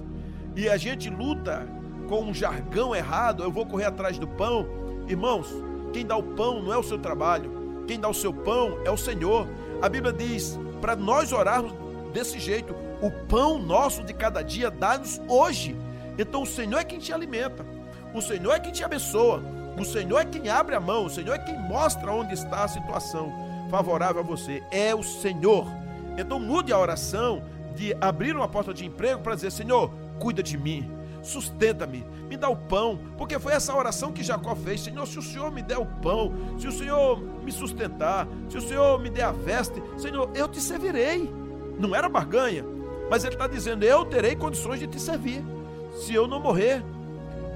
E 0.57 0.69
a 0.69 0.77
gente 0.77 1.09
luta 1.09 1.69
com 2.09 2.23
um 2.23 2.35
jargão 2.35 2.95
errado, 2.95 3.43
eu 3.43 3.51
vou 3.51 3.65
correr 3.65 3.85
atrás 3.85 4.19
do 4.19 4.27
pão. 4.27 4.67
Irmãos, 5.09 5.49
quem 5.93 6.05
dá 6.05 6.17
o 6.17 6.23
pão 6.23 6.63
não 6.63 6.73
é 6.73 6.79
o 6.79 6.83
seu 6.83 6.99
trabalho, 6.99 7.85
quem 7.87 8.01
dá 8.01 8.09
o 8.09 8.15
seu 8.15 8.33
pão 8.33 8.79
é 8.85 8.91
o 8.91 8.97
Senhor. 8.97 9.47
A 9.81 9.89
Bíblia 9.89 10.13
diz 10.13 10.59
para 10.81 10.97
nós 10.97 11.33
orarmos 11.33 11.73
desse 12.13 12.39
jeito: 12.39 12.75
o 13.01 13.11
pão 13.11 13.59
nosso 13.59 14.03
de 14.03 14.13
cada 14.13 14.43
dia 14.43 14.71
dá-nos 14.71 15.21
hoje. 15.29 15.77
Então 16.19 16.43
o 16.43 16.47
Senhor 16.47 16.79
é 16.79 16.85
quem 16.85 16.99
te 16.99 17.13
alimenta, 17.13 17.65
o 18.15 18.23
Senhor 18.23 18.53
é 18.53 18.61
quem 18.61 18.73
te 18.73 18.83
abençoa, 18.83 19.43
o 19.79 19.85
Senhor 19.85 20.19
é 20.21 20.25
quem 20.25 20.49
abre 20.49 20.75
a 20.75 20.81
mão, 20.81 21.05
o 21.05 21.11
Senhor 21.11 21.35
é 21.35 21.39
quem 21.39 21.59
mostra 21.59 22.11
onde 22.11 22.33
está 22.33 22.65
a 22.65 22.69
situação 22.69 23.33
favorável 23.71 24.23
a 24.23 24.25
você. 24.25 24.63
É 24.71 24.95
o 24.95 25.03
Senhor. 25.03 25.67
Então 26.17 26.39
mude 26.41 26.73
a 26.73 26.79
oração 26.79 27.43
de 27.75 27.95
abrir 28.01 28.35
uma 28.35 28.49
porta 28.49 28.73
de 28.73 28.87
emprego 28.87 29.21
para 29.21 29.35
dizer: 29.35 29.53
Senhor, 29.53 29.91
cuida 30.19 30.43
de 30.43 30.57
mim, 30.57 30.91
sustenta-me, 31.23 32.07
me 32.29 32.37
dá 32.37 32.49
o 32.49 32.57
pão, 32.57 32.99
porque 33.19 33.39
foi 33.39 33.53
essa 33.53 33.75
oração 33.75 34.13
que 34.13 34.23
Jacó 34.23 34.55
fez. 34.55 34.81
Senhor, 34.81 35.07
se 35.07 35.19
o 35.19 35.23
Senhor 35.23 35.53
me 35.53 35.63
der 35.63 35.79
o 35.79 35.87
pão, 35.87 36.33
se 36.59 36.67
o 36.67 36.73
Senhor 36.73 37.21
me 37.43 37.53
sustentar, 37.53 38.27
se 38.49 38.57
o 38.57 38.63
Senhor 38.63 38.99
me 38.99 39.11
der 39.11 39.25
a 39.25 39.33
veste, 39.33 39.83
Senhor, 39.99 40.31
eu 40.35 40.49
te 40.49 40.61
servirei. 40.61 41.31
Não 41.79 41.95
era 41.95 42.09
barganha, 42.09 42.65
mas 43.11 43.25
ele 43.25 43.35
está 43.35 43.47
dizendo: 43.47 43.85
eu 43.85 44.05
terei 44.05 44.35
condições 44.37 44.81
de 44.81 44.87
te 44.87 45.01
servir, 45.01 45.43
se 45.95 46.15
eu 46.15 46.27
não 46.27 46.41
morrer. 46.41 46.83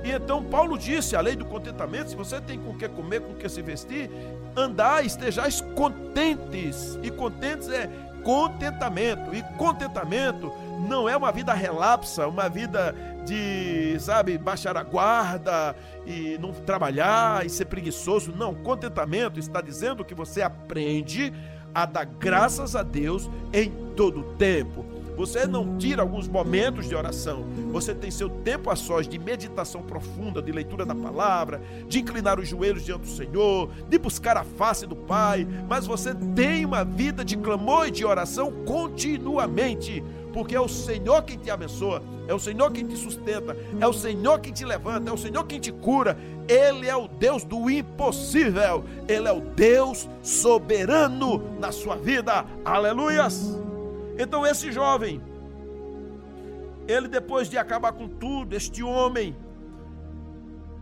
E 0.02 0.10
então 0.10 0.42
Paulo 0.42 0.78
disse, 0.78 1.14
a 1.14 1.20
lei 1.20 1.36
do 1.36 1.44
contentamento, 1.44 2.10
se 2.10 2.16
você 2.16 2.40
tem 2.40 2.58
com 2.58 2.70
o 2.70 2.76
que 2.76 2.88
comer, 2.88 3.20
com 3.20 3.32
o 3.32 3.36
que 3.36 3.48
se 3.48 3.60
vestir, 3.60 4.10
andar, 4.56 5.04
estejais 5.04 5.60
contentes. 5.74 6.98
E 7.02 7.10
contentes 7.10 7.68
é 7.68 7.88
contentamento. 8.22 9.34
E 9.34 9.42
contentamento 9.58 10.50
não 10.88 11.08
é 11.08 11.16
uma 11.16 11.30
vida 11.30 11.52
relapsa, 11.52 12.26
uma 12.26 12.48
vida 12.48 12.94
de, 13.26 13.98
sabe, 14.00 14.38
baixar 14.38 14.76
a 14.76 14.82
guarda 14.82 15.76
e 16.06 16.38
não 16.38 16.52
trabalhar 16.52 17.44
e 17.44 17.50
ser 17.50 17.66
preguiçoso. 17.66 18.32
Não, 18.34 18.54
contentamento 18.54 19.38
está 19.38 19.60
dizendo 19.60 20.04
que 20.04 20.14
você 20.14 20.40
aprende 20.40 21.32
a 21.74 21.84
dar 21.84 22.06
graças 22.06 22.74
a 22.74 22.82
Deus 22.82 23.30
em 23.52 23.70
todo 23.94 24.20
o 24.20 24.34
tempo. 24.36 24.89
Você 25.20 25.46
não 25.46 25.76
tira 25.76 26.00
alguns 26.00 26.26
momentos 26.26 26.88
de 26.88 26.94
oração. 26.94 27.44
Você 27.72 27.94
tem 27.94 28.10
seu 28.10 28.30
tempo 28.30 28.70
a 28.70 28.74
sós 28.74 29.06
de 29.06 29.18
meditação 29.18 29.82
profunda, 29.82 30.40
de 30.40 30.50
leitura 30.50 30.86
da 30.86 30.94
palavra, 30.94 31.60
de 31.86 32.00
inclinar 32.00 32.40
os 32.40 32.48
joelhos 32.48 32.86
diante 32.86 33.02
do 33.02 33.06
Senhor, 33.06 33.70
de 33.86 33.98
buscar 33.98 34.38
a 34.38 34.44
face 34.44 34.86
do 34.86 34.96
Pai. 34.96 35.46
Mas 35.68 35.86
você 35.86 36.14
tem 36.14 36.64
uma 36.64 36.86
vida 36.86 37.22
de 37.22 37.36
clamor 37.36 37.88
e 37.88 37.90
de 37.90 38.02
oração 38.02 38.50
continuamente 38.64 40.02
porque 40.32 40.54
é 40.54 40.60
o 40.60 40.68
Senhor 40.68 41.22
quem 41.24 41.36
te 41.36 41.50
abençoa, 41.50 42.02
é 42.26 42.32
o 42.32 42.38
Senhor 42.38 42.70
quem 42.70 42.86
te 42.86 42.96
sustenta, 42.96 43.56
é 43.80 43.86
o 43.86 43.92
Senhor 43.92 44.38
quem 44.38 44.52
te 44.52 44.64
levanta, 44.64 45.10
é 45.10 45.12
o 45.12 45.18
Senhor 45.18 45.44
quem 45.44 45.60
te 45.60 45.72
cura. 45.72 46.16
Ele 46.48 46.88
é 46.88 46.96
o 46.96 47.08
Deus 47.08 47.44
do 47.44 47.68
impossível, 47.68 48.84
Ele 49.06 49.28
é 49.28 49.32
o 49.32 49.40
Deus 49.40 50.08
soberano 50.22 51.42
na 51.58 51.72
sua 51.72 51.96
vida. 51.96 52.46
Aleluias! 52.64 53.69
Então 54.22 54.46
esse 54.46 54.70
jovem, 54.70 55.18
ele 56.86 57.08
depois 57.08 57.48
de 57.48 57.56
acabar 57.56 57.92
com 57.92 58.06
tudo, 58.06 58.54
este 58.54 58.82
homem, 58.82 59.34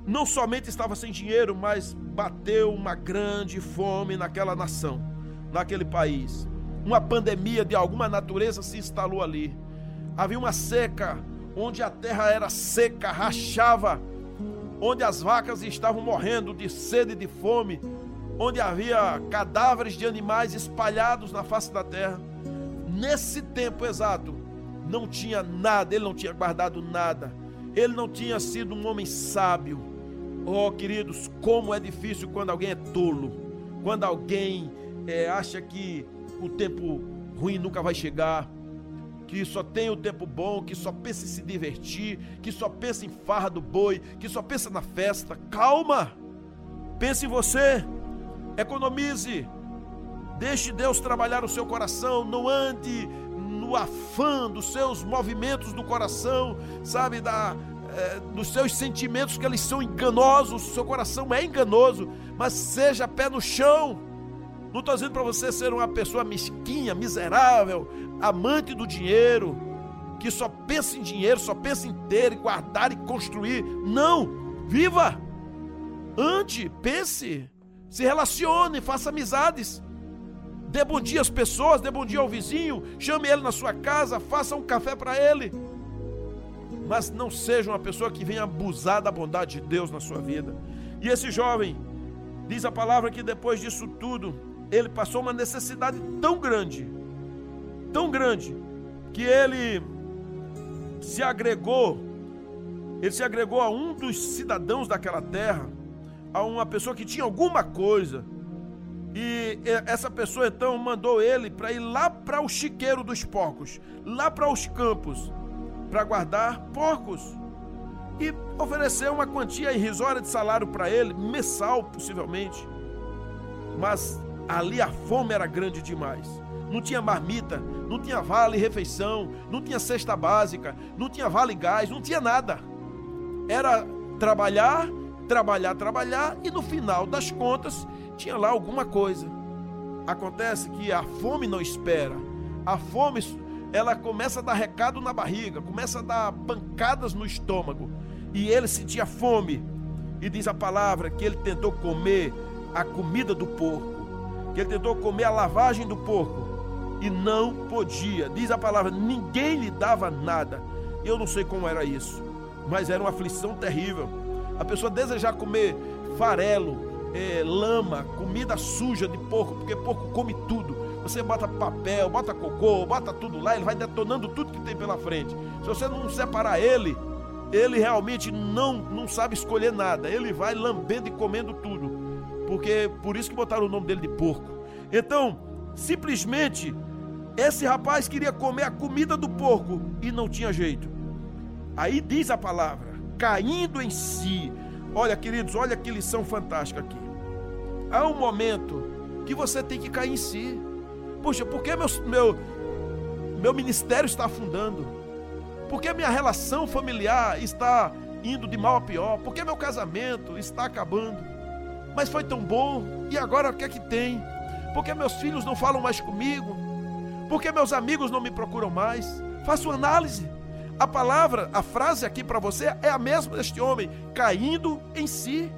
não 0.04 0.26
somente 0.26 0.68
estava 0.68 0.97
sem 0.97 1.12
dinheiro, 1.12 1.54
mas 1.54 1.95
bateu 1.95 2.75
uma 2.75 2.97
grande 2.97 3.61
fome 3.61 4.16
naquela 4.16 4.57
nação, 4.57 5.00
naquele 5.52 5.85
país. 5.85 6.49
Uma 6.85 7.00
pandemia 7.00 7.64
de 7.64 7.76
alguma 7.76 8.09
natureza 8.09 8.61
se 8.61 8.76
instalou 8.76 9.23
ali. 9.23 9.57
Havia 10.16 10.37
uma 10.37 10.52
seca, 10.52 11.16
onde 11.54 11.80
a 11.80 11.90
terra 11.90 12.33
era 12.33 12.49
seca, 12.49 13.12
rachava, 13.12 14.00
onde 14.80 15.04
as 15.04 15.23
vacas 15.23 15.62
estavam 15.62 16.02
morrendo 16.02 16.52
de 16.52 16.68
sede 16.68 17.12
e 17.12 17.14
de 17.14 17.28
fome, 17.28 17.80
onde 18.37 18.61
havia 18.61 19.23
cadáveres 19.30 19.92
de 19.92 20.04
animais 20.04 20.54
espalhados 20.54 21.30
na 21.30 21.45
face 21.45 21.73
da 21.73 21.85
terra 21.85 22.18
nesse 22.99 23.40
tempo 23.43 23.87
exato, 23.87 24.35
não 24.88 25.07
tinha 25.07 25.43
nada, 25.43 25.95
ele 25.95 26.05
não 26.05 26.14
tinha 26.14 26.33
guardado 26.33 26.83
nada, 26.83 27.33
ele 27.75 27.95
não 27.95 28.09
tinha 28.09 28.40
sido 28.40 28.75
um 28.75 28.87
homem 28.87 29.07
sábio. 29.07 29.81
Oh, 30.45 30.71
queridos, 30.73 31.31
como 31.40 31.75
é 31.75 31.78
difícil 31.78 32.28
quando 32.28 32.50
alguém 32.50 32.71
é 32.71 32.75
tolo, 32.75 33.31
quando 33.83 34.05
alguém 34.05 34.71
é, 35.07 35.28
acha 35.28 35.61
que 35.61 36.07
o 36.40 36.49
tempo 36.49 37.00
ruim 37.38 37.59
nunca 37.59 37.83
vai 37.83 37.95
chegar, 37.95 38.50
que 39.26 39.45
só 39.45 39.62
tem 39.62 39.90
o 39.90 39.97
tempo 39.97 40.26
bom, 40.26 40.62
que 40.62 40.75
só 40.75 40.90
pensa 40.90 41.25
em 41.25 41.28
se 41.28 41.43
divertir, 41.43 42.19
que 42.43 42.50
só 42.50 42.69
pensa 42.69 43.05
em 43.05 43.11
farra 43.11 43.50
do 43.50 43.61
boi, 43.61 44.00
que 44.19 44.28
só 44.28 44.40
pensa 44.40 44.71
na 44.71 44.81
festa. 44.81 45.38
Calma! 45.50 46.12
Pense 46.99 47.26
em 47.26 47.28
você, 47.28 47.85
economize, 48.57 49.47
deixe 50.38 50.73
Deus 50.73 51.00
trabalhar 51.00 51.45
o 51.45 51.49
seu 51.49 51.66
coração, 51.66 52.25
não 52.25 52.49
ande 52.49 53.07
no 53.07 53.76
afã 53.76 54.50
dos 54.50 54.73
seus 54.73 55.02
movimentos 55.02 55.73
do 55.73 55.85
coração, 55.85 56.57
sabe, 56.83 57.21
da, 57.21 57.54
é, 57.97 58.21
dos 58.35 58.52
seus 58.52 58.75
sentimentos 58.75 59.37
que 59.37 59.45
eles 59.45 59.61
são 59.61 59.83
enganosos, 59.83 60.62
seu 60.62 60.85
coração 60.85 61.33
é 61.35 61.45
enganoso, 61.45 62.09
mas 62.37 62.52
seja 62.52 63.09
pé 63.09 63.28
no 63.28 63.40
chão. 63.40 64.00
Não 64.73 64.80
estou 64.80 64.95
dizendo 64.95 65.12
para 65.12 65.23
você 65.23 65.50
ser 65.50 65.73
uma 65.73 65.88
pessoa 65.88 66.23
mesquinha, 66.25 66.95
miserável, 66.95 67.88
amante 68.21 68.75
do 68.75 68.87
dinheiro, 68.87 69.57
que 70.21 70.30
só 70.30 70.49
pensa 70.49 70.97
em 70.97 71.02
dinheiro, 71.02 71.40
só 71.40 71.54
pensa 71.54 71.87
em 71.87 71.95
ter, 72.09 72.35
guardar 72.37 72.92
e 72.92 72.97
construir. 72.97 73.62
Não! 73.62 74.66
Viva! 74.66 75.21
Ande, 76.16 76.71
pense, 76.83 77.49
se 77.88 78.02
relacione, 78.02 78.80
faça 78.80 79.09
amizades. 79.09 79.83
Dê 80.69 80.85
bom 80.85 81.01
dia 81.01 81.21
às 81.21 81.31
pessoas, 81.31 81.81
dê 81.81 81.91
bom 81.91 82.05
dia 82.05 82.21
ao 82.21 82.29
vizinho, 82.29 82.83
chame 82.99 83.29
ele 83.29 83.43
na 83.43 83.51
sua 83.51 83.73
casa, 83.73 84.21
faça 84.21 84.55
um 84.55 84.63
café 84.63 84.95
para 84.95 85.17
ele. 85.17 85.51
Mas 86.87 87.11
não 87.11 87.31
seja 87.31 87.71
uma 87.71 87.79
pessoa 87.79 88.11
que 88.11 88.25
venha 88.25 88.43
abusar 88.43 89.01
da 89.01 89.11
bondade 89.11 89.61
de 89.61 89.67
Deus 89.67 89.91
na 89.91 89.99
sua 89.99 90.21
vida. 90.21 90.55
E 91.01 91.09
esse 91.09 91.31
jovem, 91.31 91.77
diz 92.47 92.65
a 92.65 92.73
palavra 92.73 93.11
que 93.11 93.23
depois 93.23 93.61
disso 93.61 93.87
tudo, 93.87 94.35
ele 94.71 94.89
passou 94.89 95.23
uma 95.23 95.33
necessidade 95.33 95.99
tão 96.21 96.39
grande, 96.39 96.87
tão 97.93 98.11
grande, 98.11 98.55
que 99.13 99.23
ele 99.23 99.83
se 101.01 101.23
agregou, 101.23 101.99
ele 103.01 103.11
se 103.11 103.23
agregou 103.23 103.61
a 103.61 103.71
um 103.71 103.95
dos 103.95 104.19
cidadãos 104.19 104.87
daquela 104.87 105.23
terra, 105.23 105.67
a 106.33 106.43
uma 106.43 106.67
pessoa 106.67 106.95
que 106.95 107.07
tinha 107.07 107.25
alguma 107.25 107.65
coisa. 107.65 108.25
E 109.15 109.59
essa 109.87 110.11
pessoa 110.11 110.49
então 110.49 110.77
mandou 110.77 111.21
ele 111.21 111.50
para 111.50 111.73
ir 111.73 111.79
lá 111.79 112.11
para 112.11 112.41
o 112.41 112.49
chiqueiro 112.49 113.03
dos 113.03 113.25
porcos, 113.25 113.81
lá 114.05 114.31
para 114.31 114.50
os 114.50 114.67
campos, 114.67 115.33
para 115.91 116.05
guardar 116.05 116.61
porcos. 116.73 117.37
E 118.21 118.35
ofereceu 118.59 119.15
uma 119.15 119.27
quantia 119.27 119.73
irrisória 119.73 120.21
de 120.21 120.29
salário 120.29 120.67
para 120.67 120.91
ele, 120.91 121.15
mensal 121.15 121.85
possivelmente. 121.85 122.67
Mas 123.79 124.21
ali 124.49 124.81
a 124.81 124.88
fome 124.88 125.33
era 125.33 125.47
grande 125.47 125.81
demais. 125.81 126.29
Não 126.71 126.83
tinha 126.83 127.00
marmita, 127.00 127.59
não 127.59 127.99
tinha 127.99 128.21
vale 128.21 128.59
refeição, 128.59 129.33
não 129.50 129.62
tinha 129.62 129.79
cesta 129.79 130.15
básica, 130.17 130.77
não 130.97 131.09
tinha 131.09 131.29
vale 131.29 131.55
gás, 131.55 131.88
não 131.88 132.03
tinha 132.03 132.21
nada. 132.21 132.59
Era 133.49 133.87
trabalhar, 134.19 134.88
trabalhar, 135.27 135.75
trabalhar 135.77 136.37
e 136.43 136.50
no 136.50 136.61
final 136.61 137.07
das 137.07 137.31
contas 137.31 137.87
tinha 138.19 138.37
lá 138.37 138.51
alguma 138.51 138.85
coisa. 138.85 139.27
Acontece 140.07 140.69
que 140.71 140.93
a 140.93 141.03
fome 141.03 141.47
não 141.47 141.61
espera. 141.61 142.17
A 142.67 142.77
fome 142.77 143.21
ela 143.73 143.97
começa 143.97 144.41
a 144.41 144.43
dar 144.43 144.55
recado 144.55 145.01
na 145.01 145.13
barriga, 145.13 145.63
começa 145.63 146.01
a 146.01 146.03
dar 146.03 146.33
pancadas 146.33 147.15
no 147.15 147.25
estômago. 147.25 147.91
E 148.35 148.49
ele 148.49 148.69
sentia 148.69 149.07
fome. 149.07 149.63
E 150.21 150.29
diz 150.29 150.47
a 150.47 150.53
palavra 150.53 151.09
que 151.09 151.25
ele 151.25 151.37
tentou 151.37 151.73
comer 151.73 152.35
a 152.75 152.85
comida 152.85 153.35
do 153.35 153.47
porco 153.47 153.99
que 154.59 154.62
ele 154.62 154.71
tentou 154.71 154.97
comer 154.97 155.23
a 155.23 155.31
lavagem 155.31 155.87
do 155.87 155.97
porco 155.97 156.99
e 157.01 157.09
não 157.09 157.55
podia. 157.69 158.29
Diz 158.29 158.51
a 158.51 158.59
palavra: 158.59 158.90
ninguém 158.90 159.61
lhe 159.61 159.71
dava 159.71 160.11
nada. 160.11 160.61
Eu 161.05 161.16
não 161.16 161.29
sei 161.29 161.45
como 161.45 161.69
era 161.69 161.85
isso, 161.85 162.21
mas 162.69 162.90
era 162.90 163.01
uma 163.01 163.11
aflição 163.11 163.55
terrível. 163.55 164.09
A 164.59 164.64
pessoa 164.64 164.90
desejar 164.90 165.35
comer 165.35 165.77
farelo, 166.19 166.98
é, 167.14 167.42
lama, 167.44 168.05
comida 168.16 168.57
suja 168.57 169.09
de 169.09 169.18
porco, 169.18 169.57
porque 169.57 169.77
porco 169.77 170.09
come 170.11 170.35
tudo. 170.49 170.77
Você 171.03 171.23
bota 171.23 171.49
papel, 171.49 172.11
bota 172.11 172.35
cocô, 172.35 172.85
bota 172.85 173.12
tudo 173.12 173.38
lá, 173.40 173.57
ele 173.57 173.64
vai 173.64 173.75
detonando 173.75 174.29
tudo 174.29 174.53
que 174.53 174.61
tem 174.61 174.77
pela 174.77 174.99
frente. 174.99 175.35
Se 175.62 175.68
você 175.68 175.88
não 175.88 176.09
separar 176.11 176.61
ele, 176.61 176.97
ele 177.53 177.79
realmente 177.79 178.31
não, 178.31 178.75
não 178.75 179.09
sabe 179.09 179.35
escolher 179.35 179.73
nada. 179.73 180.09
Ele 180.09 180.33
vai 180.33 180.55
lambendo 180.55 181.09
e 181.09 181.11
comendo 181.11 181.55
tudo 181.55 182.09
porque 182.49 182.90
por 183.03 183.14
isso 183.14 183.29
que 183.29 183.37
botaram 183.37 183.66
o 183.66 183.68
nome 183.68 183.87
dele 183.87 184.01
de 184.01 184.09
porco. 184.09 184.64
Então, 184.90 185.38
simplesmente, 185.77 186.75
esse 187.37 187.66
rapaz 187.66 188.09
queria 188.09 188.33
comer 188.33 188.62
a 188.62 188.71
comida 188.71 189.18
do 189.18 189.29
porco 189.29 189.83
e 190.01 190.11
não 190.11 190.27
tinha 190.27 190.51
jeito. 190.51 190.88
Aí 191.77 192.01
diz 192.01 192.31
a 192.31 192.38
palavra, 192.38 192.88
caindo 193.18 193.83
em 193.83 193.90
si. 193.90 194.51
Olha, 194.94 195.16
queridos, 195.16 195.55
olha 195.55 195.77
que 195.77 195.90
lição 195.90 196.24
fantástica 196.24 196.81
aqui. 196.81 196.96
Há 197.90 198.07
um 198.07 198.14
momento 198.14 199.22
que 199.27 199.35
você 199.35 199.62
tem 199.62 199.81
que 199.81 199.88
cair 199.88 200.12
em 200.12 200.16
si. 200.16 200.59
Poxa, 201.22 201.44
por 201.44 201.62
que 201.62 201.74
meu, 201.74 201.87
meu, 202.07 202.38
meu 203.40 203.55
ministério 203.55 204.07
está 204.07 204.27
afundando? 204.27 204.87
Por 205.68 205.81
que 205.81 205.92
minha 205.92 206.09
relação 206.09 206.66
familiar 206.66 207.42
está 207.42 207.92
indo 208.24 208.46
de 208.46 208.57
mal 208.57 208.77
a 208.77 208.81
pior? 208.81 209.18
Por 209.18 209.35
que 209.35 209.44
meu 209.44 209.57
casamento 209.57 210.38
está 210.38 210.64
acabando? 210.64 211.38
mas 211.98 212.09
foi 212.09 212.22
tão 212.22 212.38
bom, 212.38 213.09
e 213.11 213.18
agora 213.18 213.51
o 213.51 213.53
que 213.53 213.64
é 213.64 213.68
que 213.68 213.81
tem? 213.81 214.22
Porque 214.72 214.94
meus 214.94 215.14
filhos 215.14 215.44
não 215.44 215.57
falam 215.57 215.81
mais 215.81 216.01
comigo? 216.01 216.57
Porque 217.29 217.51
meus 217.51 217.72
amigos 217.72 218.09
não 218.09 218.20
me 218.20 218.31
procuram 218.31 218.70
mais? 218.70 219.20
Faça 219.44 219.64
uma 219.64 219.74
análise. 219.74 220.31
A 220.79 220.87
palavra, 220.87 221.51
a 221.53 221.61
frase 221.61 222.07
aqui 222.07 222.23
para 222.23 222.38
você 222.38 222.67
é 222.83 222.88
a 222.88 222.99
mesma 222.99 223.37
deste 223.37 223.61
homem, 223.61 223.91
caindo 224.14 224.81
em 224.95 225.07
si. 225.07 225.53